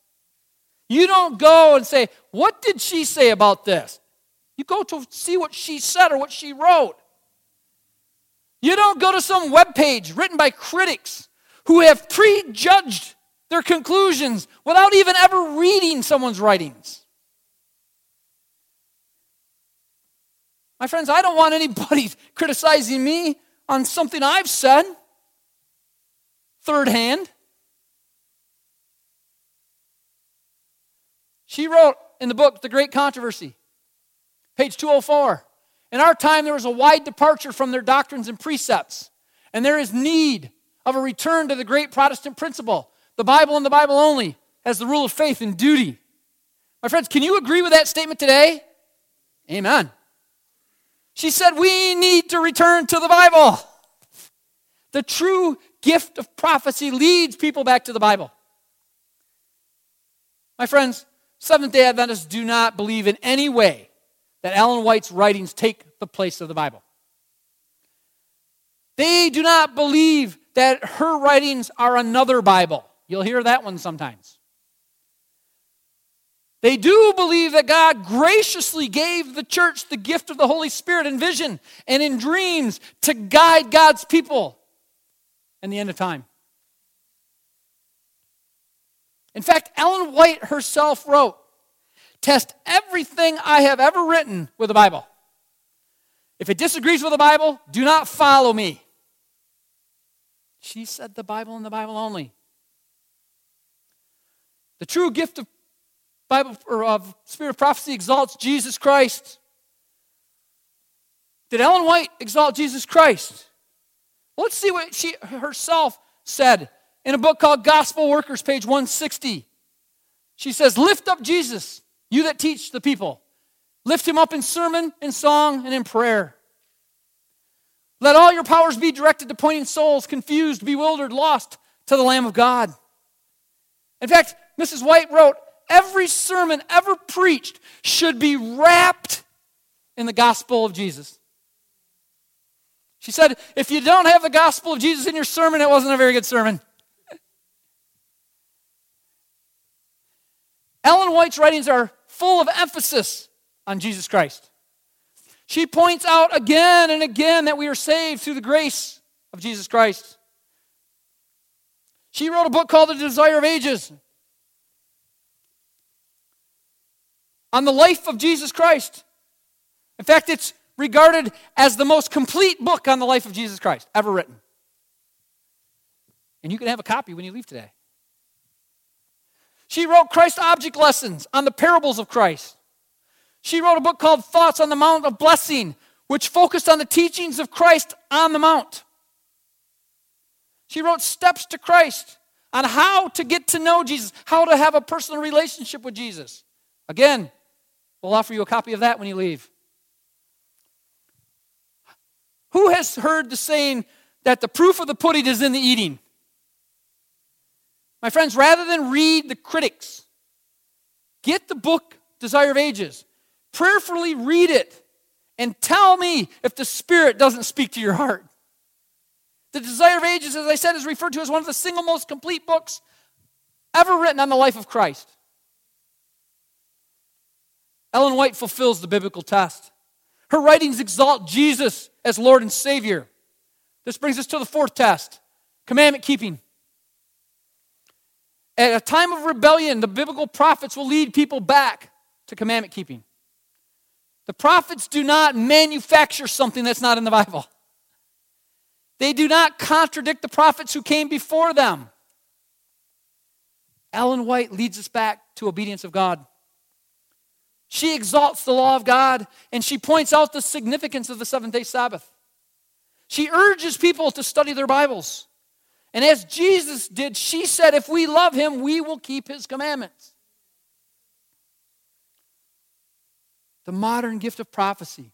[0.88, 4.00] You don't go and say, What did she say about this?
[4.58, 6.96] You go to see what she said or what she wrote.
[8.60, 11.28] You don't go to some web page written by critics
[11.66, 13.14] who have prejudged
[13.48, 17.06] their conclusions, without even ever reading someone's writings.
[20.80, 23.36] My friends, I don't want anybody criticizing me
[23.68, 24.84] on something I've said
[26.62, 27.30] third hand.
[31.46, 33.54] She wrote in the book, The Great Controversy,
[34.56, 35.44] page 204.
[35.92, 39.10] In our time, there was a wide departure from their doctrines and precepts,
[39.52, 40.50] and there is need
[40.84, 44.78] of a return to the great Protestant principle the Bible and the Bible only as
[44.78, 45.98] the rule of faith and duty.
[46.82, 48.60] My friends, can you agree with that statement today?
[49.50, 49.90] Amen.
[51.16, 53.58] She said, We need to return to the Bible.
[54.92, 58.30] The true gift of prophecy leads people back to the Bible.
[60.58, 61.06] My friends,
[61.38, 63.88] Seventh day Adventists do not believe in any way
[64.42, 66.82] that Ellen White's writings take the place of the Bible.
[68.96, 72.86] They do not believe that her writings are another Bible.
[73.08, 74.35] You'll hear that one sometimes.
[76.66, 81.06] They do believe that God graciously gave the church the gift of the Holy Spirit
[81.06, 84.58] in vision and in dreams to guide God's people
[85.62, 86.24] in the end of time.
[89.32, 91.36] In fact, Ellen White herself wrote,
[92.20, 95.06] Test everything I have ever written with the Bible.
[96.40, 98.82] If it disagrees with the Bible, do not follow me.
[100.58, 102.32] She said the Bible and the Bible only.
[104.80, 105.46] The true gift of
[106.28, 109.38] Bible or of spirit of prophecy exalts Jesus Christ.
[111.50, 113.46] Did Ellen White exalt Jesus Christ?
[114.36, 116.68] Well, let's see what she herself said
[117.04, 119.46] in a book called Gospel Workers, page 160.
[120.34, 123.22] She says, Lift up Jesus, you that teach the people.
[123.84, 126.34] Lift him up in sermon, in song, and in prayer.
[128.00, 131.56] Let all your powers be directed to pointing souls, confused, bewildered, lost,
[131.86, 132.74] to the Lamb of God.
[134.00, 134.84] In fact, Mrs.
[134.84, 135.36] White wrote,
[135.68, 139.24] every sermon ever preached should be wrapped
[139.96, 141.18] in the gospel of Jesus.
[143.00, 145.94] She said, if you don't have the gospel of Jesus in your sermon, it wasn't
[145.94, 146.60] a very good sermon.
[150.84, 153.28] Ellen White's writings are full of emphasis
[153.66, 154.50] on Jesus Christ.
[155.46, 159.00] She points out again and again that we are saved through the grace
[159.32, 160.18] of Jesus Christ.
[162.10, 163.92] She wrote a book called The Desire of Ages
[167.56, 169.02] on the life of Jesus Christ.
[169.98, 173.88] In fact, it's regarded as the most complete book on the life of Jesus Christ
[173.94, 174.36] ever written.
[176.42, 177.72] And you can have a copy when you leave today.
[179.68, 182.58] She wrote Christ Object Lessons on the parables of Christ.
[183.40, 185.76] She wrote a book called Thoughts on the Mount of Blessing,
[186.08, 188.84] which focused on the teachings of Christ on the Mount.
[190.68, 192.18] She wrote Steps to Christ
[192.52, 196.44] on how to get to know Jesus, how to have a personal relationship with Jesus.
[196.90, 197.30] Again,
[198.06, 199.48] we'll offer you a copy of that when you leave.
[202.50, 203.84] Who has heard the saying
[204.24, 205.98] that the proof of the pudding is in the eating?
[208.02, 210.04] My friends, rather than read the critics,
[211.22, 213.04] get the book Desire of Ages,
[213.52, 214.82] prayerfully read it,
[215.38, 218.24] and tell me if the Spirit doesn't speak to your heart.
[219.52, 221.82] The Desire of Ages, as I said, is referred to as one of the single
[221.82, 222.80] most complete books
[223.74, 225.10] ever written on the life of Christ.
[227.96, 229.72] Ellen White fulfills the biblical test.
[230.30, 233.08] Her writings exalt Jesus as Lord and Savior.
[233.86, 235.18] This brings us to the fourth test
[235.66, 236.38] commandment keeping.
[238.58, 241.90] At a time of rebellion, the biblical prophets will lead people back
[242.26, 243.02] to commandment keeping.
[244.26, 247.46] The prophets do not manufacture something that's not in the Bible.
[248.98, 251.88] They do not contradict the prophets who came before them.
[253.94, 256.26] Ellen White leads us back to obedience of God.
[257.68, 261.52] She exalts the law of God and she points out the significance of the seventh
[261.52, 262.10] day Sabbath.
[263.08, 265.26] She urges people to study their Bibles.
[265.92, 270.12] And as Jesus did, she said, if we love him, we will keep his commandments.
[273.64, 275.12] The modern gift of prophecy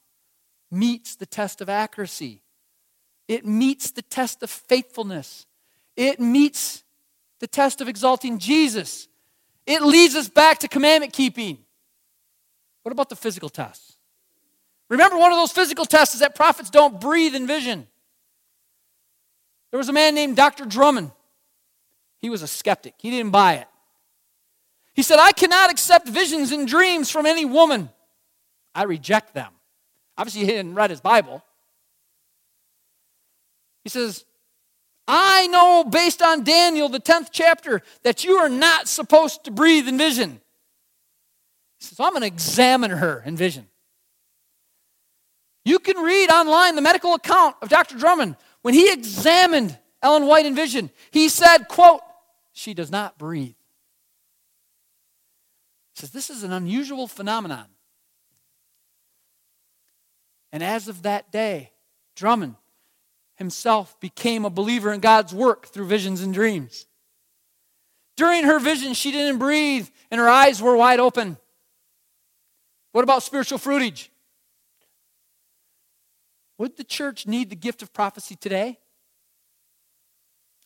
[0.70, 2.42] meets the test of accuracy,
[3.28, 5.46] it meets the test of faithfulness,
[5.96, 6.82] it meets
[7.40, 9.08] the test of exalting Jesus.
[9.64, 11.58] It leads us back to commandment keeping.
[12.82, 13.96] What about the physical tests?
[14.88, 17.86] Remember, one of those physical tests is that prophets don't breathe in vision.
[19.70, 20.66] There was a man named Dr.
[20.66, 21.12] Drummond.
[22.20, 23.68] He was a skeptic, he didn't buy it.
[24.94, 27.88] He said, I cannot accept visions and dreams from any woman.
[28.74, 29.52] I reject them.
[30.18, 31.42] Obviously, he didn't read his Bible.
[33.82, 34.24] He says,
[35.08, 39.88] I know based on Daniel, the 10th chapter, that you are not supposed to breathe
[39.88, 40.40] in vision.
[41.82, 43.66] Says, So I'm going to examine her in vision.
[45.64, 47.98] You can read online the medical account of Dr.
[47.98, 48.36] Drummond.
[48.62, 52.00] When he examined Ellen White in vision, he said, quote,
[52.52, 53.54] she does not breathe.
[55.94, 57.66] He says, this is an unusual phenomenon.
[60.52, 61.72] And as of that day,
[62.14, 62.56] Drummond
[63.36, 66.86] himself became a believer in God's work through visions and dreams.
[68.16, 71.38] During her vision, she didn't breathe and her eyes were wide open.
[72.92, 74.08] What about spiritual fruitage?
[76.58, 78.78] Would the church need the gift of prophecy today?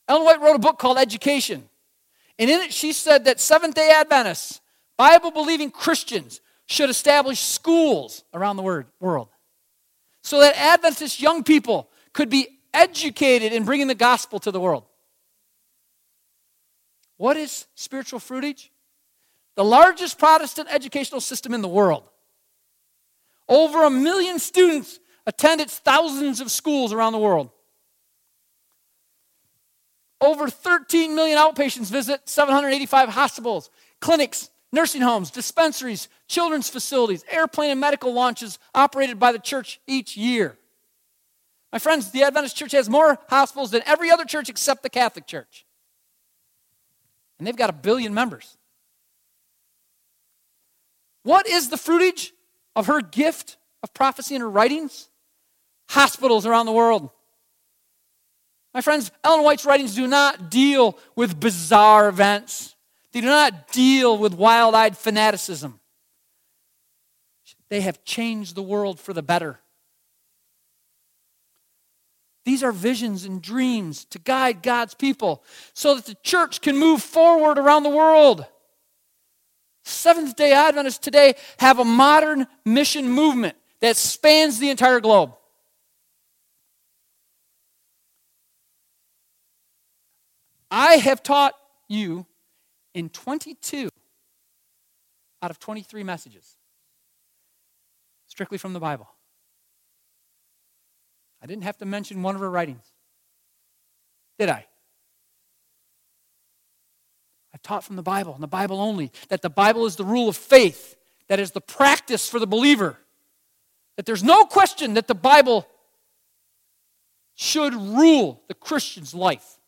[0.08, 1.68] Ellen White wrote a book called Education.
[2.38, 4.60] And in it, she said that Seventh day Adventists,
[4.96, 9.28] Bible believing Christians, should establish schools around the world
[10.22, 14.84] so that Adventist young people could be educated in bringing the gospel to the world.
[17.16, 18.68] What is spiritual fruitage?
[19.54, 22.02] The largest Protestant educational system in the world.
[23.48, 27.50] Over a million students attend its thousands of schools around the world.
[30.20, 33.70] Over 13 million outpatients visit 785 hospitals,
[34.00, 40.16] clinics, nursing homes, dispensaries, children's facilities, airplane and medical launches operated by the church each
[40.16, 40.56] year.
[41.72, 45.26] My friends, the Adventist church has more hospitals than every other church except the Catholic
[45.26, 45.66] church.
[47.38, 48.56] And they've got a billion members.
[51.22, 52.30] What is the fruitage
[52.76, 55.08] of her gift of prophecy in her writings?
[55.88, 57.10] Hospitals around the world.
[58.74, 62.76] My friends, Ellen White's writings do not deal with bizarre events.
[63.12, 65.80] They do not deal with wild eyed fanaticism.
[67.70, 69.60] They have changed the world for the better.
[72.44, 77.02] These are visions and dreams to guide God's people so that the church can move
[77.02, 78.46] forward around the world.
[79.88, 85.32] Seventh day Adventists today have a modern mission movement that spans the entire globe.
[90.72, 91.54] I have taught
[91.86, 92.26] you
[92.94, 93.88] in 22
[95.40, 96.56] out of 23 messages,
[98.26, 99.08] strictly from the Bible.
[101.40, 102.92] I didn't have to mention one of her writings,
[104.36, 104.66] did I?
[107.66, 110.36] Taught from the Bible, and the Bible only, that the Bible is the rule of
[110.36, 110.94] faith,
[111.26, 112.96] that is the practice for the believer.
[113.96, 115.66] That there's no question that the Bible
[117.34, 119.58] should rule the Christian's life.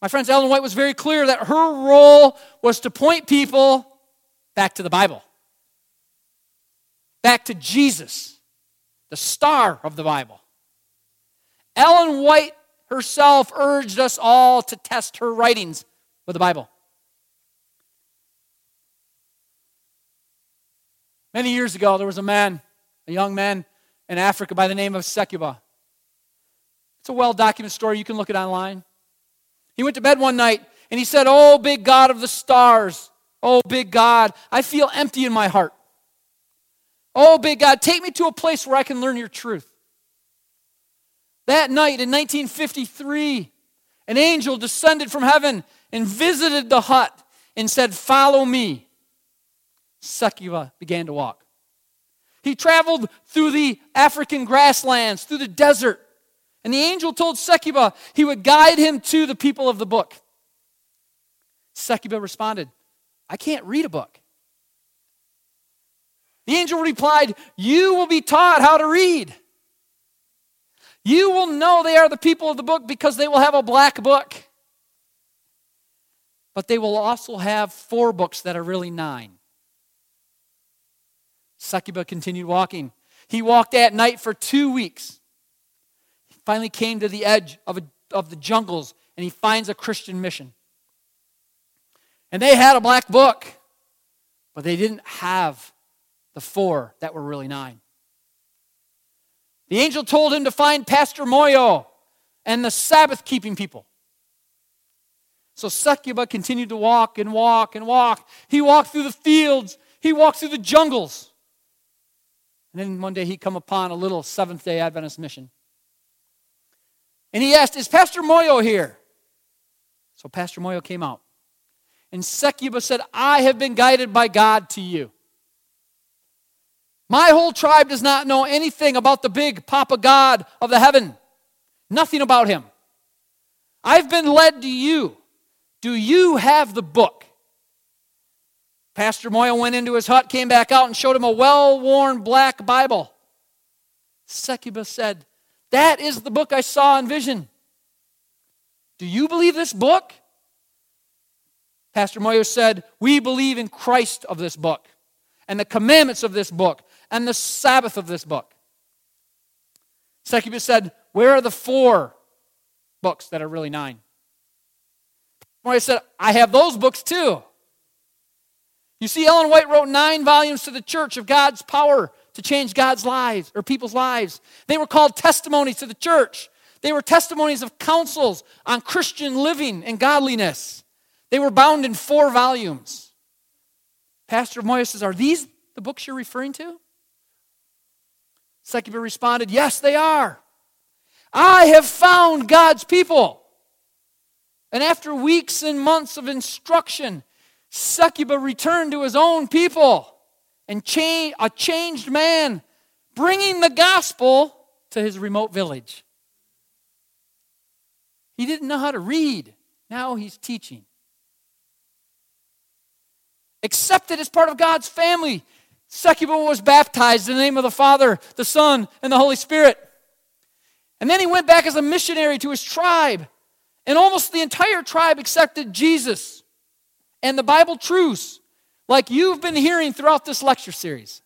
[0.00, 3.86] My friends, Ellen White was very clear that her role was to point people
[4.56, 5.22] back to the Bible,
[7.22, 8.40] back to Jesus,
[9.10, 10.40] the star of the Bible.
[11.76, 12.54] Ellen White
[12.86, 15.84] herself urged us all to test her writings
[16.26, 16.68] with the Bible.
[21.34, 22.60] Many years ago, there was a man,
[23.08, 23.64] a young man
[24.08, 25.58] in Africa by the name of Sekubwa.
[27.00, 27.98] It's a well documented story.
[27.98, 28.84] You can look it online.
[29.74, 30.60] He went to bed one night
[30.90, 33.10] and he said, Oh, big God of the stars,
[33.42, 35.72] oh, big God, I feel empty in my heart.
[37.14, 39.68] Oh, big God, take me to a place where I can learn your truth.
[41.46, 43.50] That night in 1953,
[44.08, 47.16] an angel descended from heaven and visited the hut
[47.56, 48.88] and said, Follow me.
[50.02, 51.44] Sekubwa began to walk.
[52.42, 56.00] He traveled through the African grasslands, through the desert,
[56.64, 60.14] and the angel told Sekubwa he would guide him to the people of the book.
[61.74, 62.68] Sekubwa responded,
[63.28, 64.20] I can't read a book.
[66.46, 69.34] The angel replied, You will be taught how to read.
[71.04, 73.62] You will know they are the people of the book because they will have a
[73.62, 74.34] black book.
[76.54, 79.38] But they will also have four books that are really nine.
[81.58, 82.92] Sekubwa continued walking.
[83.28, 85.20] He walked at night for two weeks
[86.28, 89.74] He finally came to the edge of, a, of the jungles and he finds a
[89.74, 90.52] Christian mission.
[92.30, 93.46] And they had a black book,
[94.54, 95.72] but they didn't have
[96.34, 97.80] the four that were really nine.
[99.72, 101.86] The angel told him to find Pastor Moyo
[102.44, 103.86] and the Sabbath keeping people.
[105.54, 108.28] So Sekubwa continued to walk and walk and walk.
[108.48, 111.32] He walked through the fields, he walked through the jungles.
[112.74, 115.48] And then one day he come upon a little Seventh day Adventist mission.
[117.32, 118.98] And he asked, Is Pastor Moyo here?
[120.16, 121.22] So Pastor Moyo came out.
[122.12, 125.12] And Sekubwa said, I have been guided by God to you.
[127.12, 131.14] My whole tribe does not know anything about the big Papa God of the heaven.
[131.90, 132.64] Nothing about him.
[133.84, 135.18] I've been led to you.
[135.82, 137.26] Do you have the book?
[138.94, 142.22] Pastor Moyo went into his hut, came back out, and showed him a well worn
[142.22, 143.12] black Bible.
[144.26, 145.26] Sekubwa said,
[145.70, 147.46] That is the book I saw in vision.
[148.98, 150.14] Do you believe this book?
[151.92, 154.88] Pastor Moyo said, We believe in Christ of this book,
[155.46, 156.80] and the commandments of this book,
[157.12, 158.54] and the Sabbath of this book.
[160.26, 162.16] Sekubwa said, Where are the four
[163.02, 164.00] books that are really nine?
[165.64, 167.42] Moyo said, I have those books too.
[168.98, 172.72] You see, Ellen White wrote nine volumes to the church of God's power to change
[172.72, 174.40] God's lives or people's lives.
[174.66, 176.48] They were called testimonies to the church.
[176.80, 180.82] They were testimonies of counsels on Christian living and godliness.
[181.30, 183.12] They were bound in four volumes.
[184.28, 186.78] Pastor Moyo says, Are these the books you're referring to?
[188.64, 190.40] Sekubwa responded, Yes, they are.
[191.32, 193.42] I have found God's people.
[194.70, 197.22] And after weeks and months of instruction,
[197.70, 200.14] Sekubwa returned to his own people
[200.68, 202.62] and change, a changed man,
[203.14, 204.56] bringing the gospel
[204.90, 206.04] to his remote village.
[208.36, 209.54] He didn't know how to read.
[209.90, 210.84] Now he's teaching.
[213.62, 215.44] Accepted as part of God's family.
[215.92, 219.76] Sekubwa was baptized in the name of the Father, the Son, and the Holy Spirit.
[221.00, 223.28] And then he went back as a missionary to his tribe.
[223.84, 226.44] And almost the entire tribe accepted Jesus
[227.22, 228.40] and the Bible truths
[228.88, 231.20] like you've been hearing throughout this lecture series.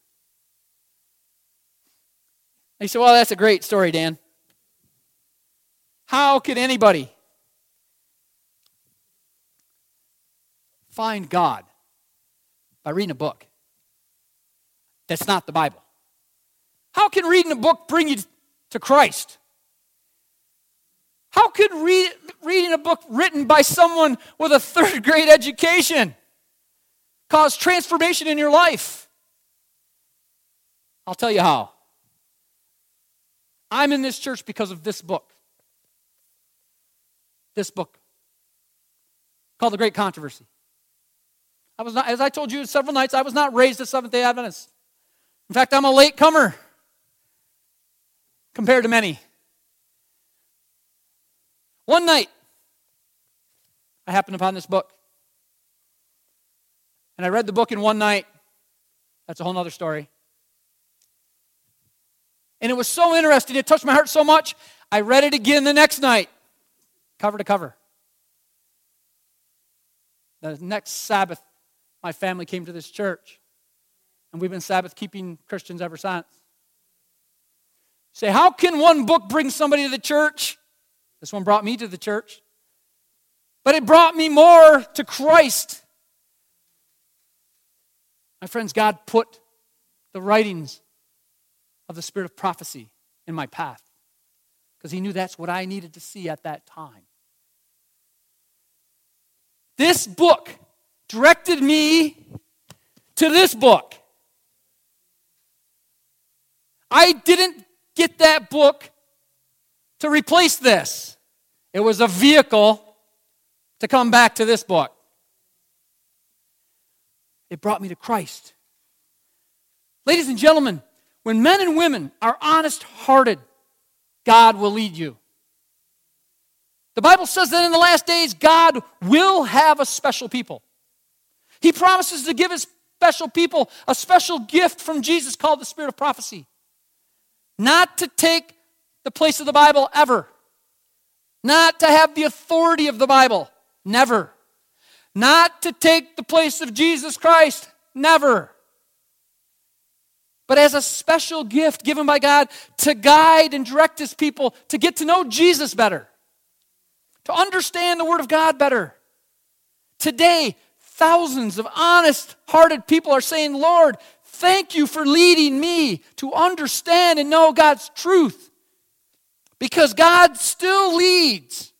[2.81, 4.19] You say, Well, that's a great story, Dan.
[6.07, 7.09] How could anybody
[10.91, 11.65] find God
[12.83, 13.47] by reading a book
[15.09, 15.83] that's not the Bible?
[16.93, 18.17] How can reading a book bring you
[18.71, 19.39] to Christ?
[21.31, 22.11] How could read,
[22.43, 26.15] reading a book written by someone with a third grade education
[27.29, 29.09] cause transformation in your life?
[31.07, 31.71] I'll tell you how.
[33.71, 35.33] I'm in this church because of this book.
[37.55, 37.99] This book
[39.59, 40.47] called The Great Controversy.
[41.79, 44.13] I was not, as I told you several nights, I was not raised a Seventh
[44.13, 44.71] day Adventist.
[45.49, 46.55] In fact, I'm a late comer
[48.55, 49.21] compared to many.
[51.85, 52.29] One night,
[54.07, 54.93] I happened upon this book.
[57.17, 58.27] And I read the book in one night.
[59.27, 60.09] That's a whole other story.
[62.61, 63.57] And it was so interesting.
[63.57, 64.55] It touched my heart so much.
[64.91, 66.29] I read it again the next night,
[67.19, 67.75] cover to cover.
[70.43, 71.43] The next Sabbath,
[72.03, 73.41] my family came to this church.
[74.37, 76.27] And we've been Sabbath keeping Christians ever since.
[78.13, 80.59] Say, how can one book bring somebody to the church?
[81.23, 82.43] This one brought me to the church.
[83.65, 85.83] But it brought me more to Christ.
[88.43, 89.41] My friends, God put
[90.13, 90.83] the writings
[91.89, 92.91] of the spirit of prophecy
[93.27, 93.81] in my path
[94.77, 97.07] because He knew that's what I needed to see at that time.
[99.79, 100.51] This book
[101.09, 102.27] directed me
[103.15, 103.95] to this book.
[106.97, 107.63] I didn't
[107.95, 108.91] get that book
[110.01, 111.19] to replace this.
[111.75, 112.83] It was a vehicle
[113.81, 114.91] to come back to this book.
[117.51, 118.55] It brought me to Christ.
[120.07, 120.81] Ladies and gentlemen,
[121.23, 123.41] when men and women are honest hearted,
[124.25, 125.19] God will lead you.
[126.95, 130.63] The Bible says that in the last days, God will have a special people.
[131.61, 132.67] He promises to give his
[132.97, 136.47] special people a special gift from Jesus called the Spirit of prophecy.
[137.59, 138.55] Not to take
[139.05, 140.29] the place of the Bible ever,
[141.47, 143.49] not to have the authority of the Bible.
[143.85, 144.33] Never.
[145.15, 147.71] Not to take the place of Jesus Christ.
[147.95, 148.51] Never.
[150.49, 154.77] But as a special gift given by God to guide and direct His people to
[154.77, 156.09] get to know Jesus better,
[157.25, 158.95] to understand the Word of God better.
[160.01, 163.97] Today, thousands of honest hearted people are saying, Lord,
[164.37, 168.51] thank you for leading me to understand and know God's truth.
[169.59, 171.73] Because God still leads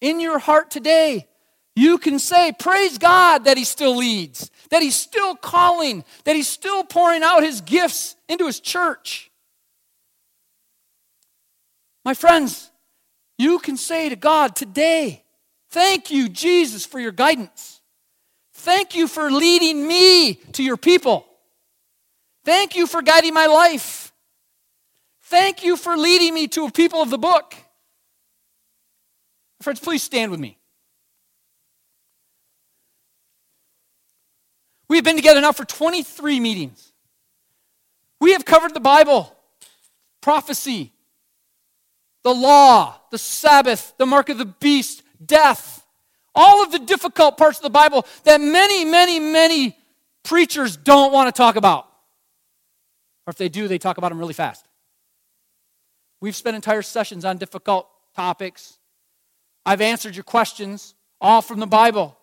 [0.00, 1.28] in your heart today.
[1.74, 6.48] You can say, Praise God that He still leads, that He's still calling, that He's
[6.48, 9.30] still pouring out His gifts into His church.
[12.04, 12.70] My friends,
[13.38, 15.24] you can say to God today,
[15.70, 17.80] Thank you, Jesus, for your guidance.
[18.54, 21.26] Thank you for leading me to your people.
[22.44, 24.12] Thank you for guiding my life.
[25.22, 27.54] Thank you for leading me to a people of the book.
[29.60, 30.58] Friends, please stand with me.
[34.88, 36.92] We have been together now for 23 meetings.
[38.20, 39.34] We have covered the Bible,
[40.20, 40.92] prophecy,
[42.22, 45.84] the law, the Sabbath, the mark of the beast, death,
[46.34, 49.76] all of the difficult parts of the Bible that many, many, many
[50.22, 51.88] preachers don't want to talk about.
[53.26, 54.66] Or if they do, they talk about them really fast.
[56.20, 58.78] We've spent entire sessions on difficult topics.
[59.64, 62.16] I've answered your questions, all from the Bible.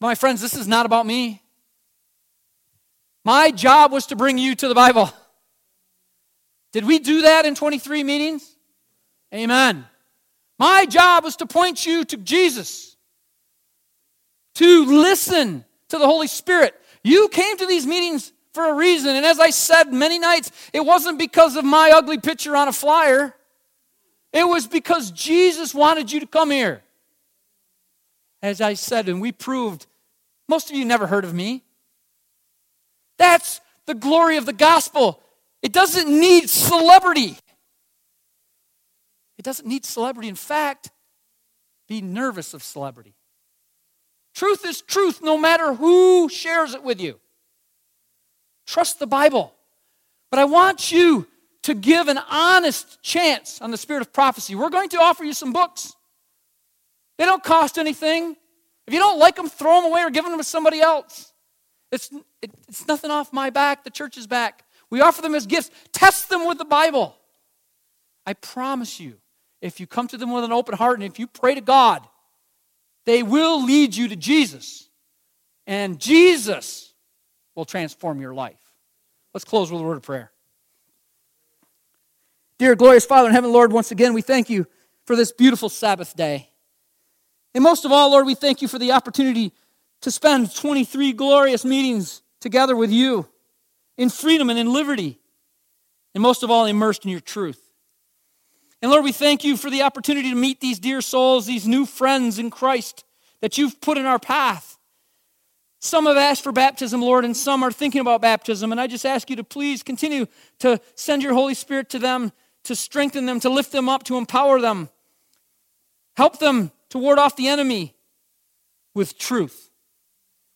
[0.00, 1.42] My friends, this is not about me.
[3.24, 5.10] My job was to bring you to the Bible.
[6.72, 8.56] Did we do that in 23 meetings?
[9.34, 9.84] Amen.
[10.58, 12.96] My job was to point you to Jesus,
[14.56, 16.74] to listen to the Holy Spirit.
[17.02, 19.14] You came to these meetings for a reason.
[19.16, 22.72] And as I said many nights, it wasn't because of my ugly picture on a
[22.72, 23.34] flyer,
[24.32, 26.82] it was because Jesus wanted you to come here.
[28.42, 29.86] As I said, and we proved,
[30.48, 31.62] most of you never heard of me.
[33.18, 35.20] That's the glory of the gospel.
[35.62, 37.36] It doesn't need celebrity.
[39.36, 40.28] It doesn't need celebrity.
[40.28, 40.90] In fact,
[41.88, 43.14] be nervous of celebrity.
[44.34, 47.18] Truth is truth no matter who shares it with you.
[48.70, 49.52] Trust the Bible.
[50.30, 51.26] But I want you
[51.62, 54.54] to give an honest chance on the spirit of prophecy.
[54.54, 55.92] We're going to offer you some books.
[57.18, 58.36] They don't cost anything.
[58.86, 61.32] If you don't like them, throw them away or give them to somebody else.
[61.90, 64.64] It's, it, it's nothing off my back, the church's back.
[64.88, 65.72] We offer them as gifts.
[65.90, 67.16] Test them with the Bible.
[68.24, 69.14] I promise you,
[69.60, 72.06] if you come to them with an open heart and if you pray to God,
[73.04, 74.88] they will lead you to Jesus.
[75.66, 76.89] And Jesus
[77.54, 78.60] will transform your life.
[79.34, 80.32] Let's close with a word of prayer.
[82.58, 84.66] Dear glorious Father in heaven, Lord, once again, we thank you
[85.06, 86.50] for this beautiful Sabbath day.
[87.54, 89.52] And most of all, Lord, we thank you for the opportunity
[90.02, 93.28] to spend 23 glorious meetings together with you
[93.96, 95.18] in freedom and in liberty.
[96.14, 97.70] And most of all, immersed in your truth.
[98.82, 101.84] And Lord, we thank you for the opportunity to meet these dear souls, these new
[101.84, 103.04] friends in Christ
[103.40, 104.78] that you've put in our path.
[105.80, 108.70] Some have asked for baptism, Lord, and some are thinking about baptism.
[108.70, 110.26] And I just ask you to please continue
[110.58, 112.32] to send your Holy Spirit to them,
[112.64, 114.90] to strengthen them, to lift them up, to empower them.
[116.16, 117.94] Help them to ward off the enemy
[118.94, 119.70] with truth,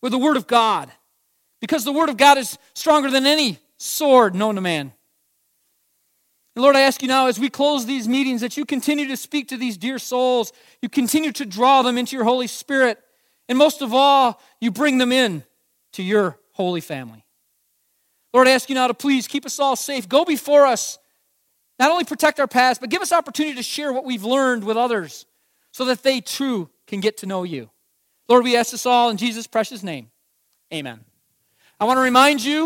[0.03, 0.93] with the Word of God,
[1.61, 4.93] because the Word of God is stronger than any sword known to man.
[6.55, 9.17] And Lord, I ask you now as we close these meetings that you continue to
[9.17, 10.53] speak to these dear souls.
[10.83, 12.99] You continue to draw them into your Holy Spirit.
[13.49, 15.45] And most of all, you bring them in
[15.93, 17.25] to your holy family.
[18.33, 20.09] Lord, I ask you now to please keep us all safe.
[20.09, 20.99] Go before us.
[21.79, 24.77] Not only protect our past, but give us opportunity to share what we've learned with
[24.77, 25.27] others
[25.73, 27.71] so that they too can get to know you.
[28.29, 30.11] Lord, we ask this all in Jesus' precious name.
[30.73, 31.01] Amen.
[31.79, 32.63] I want to remind you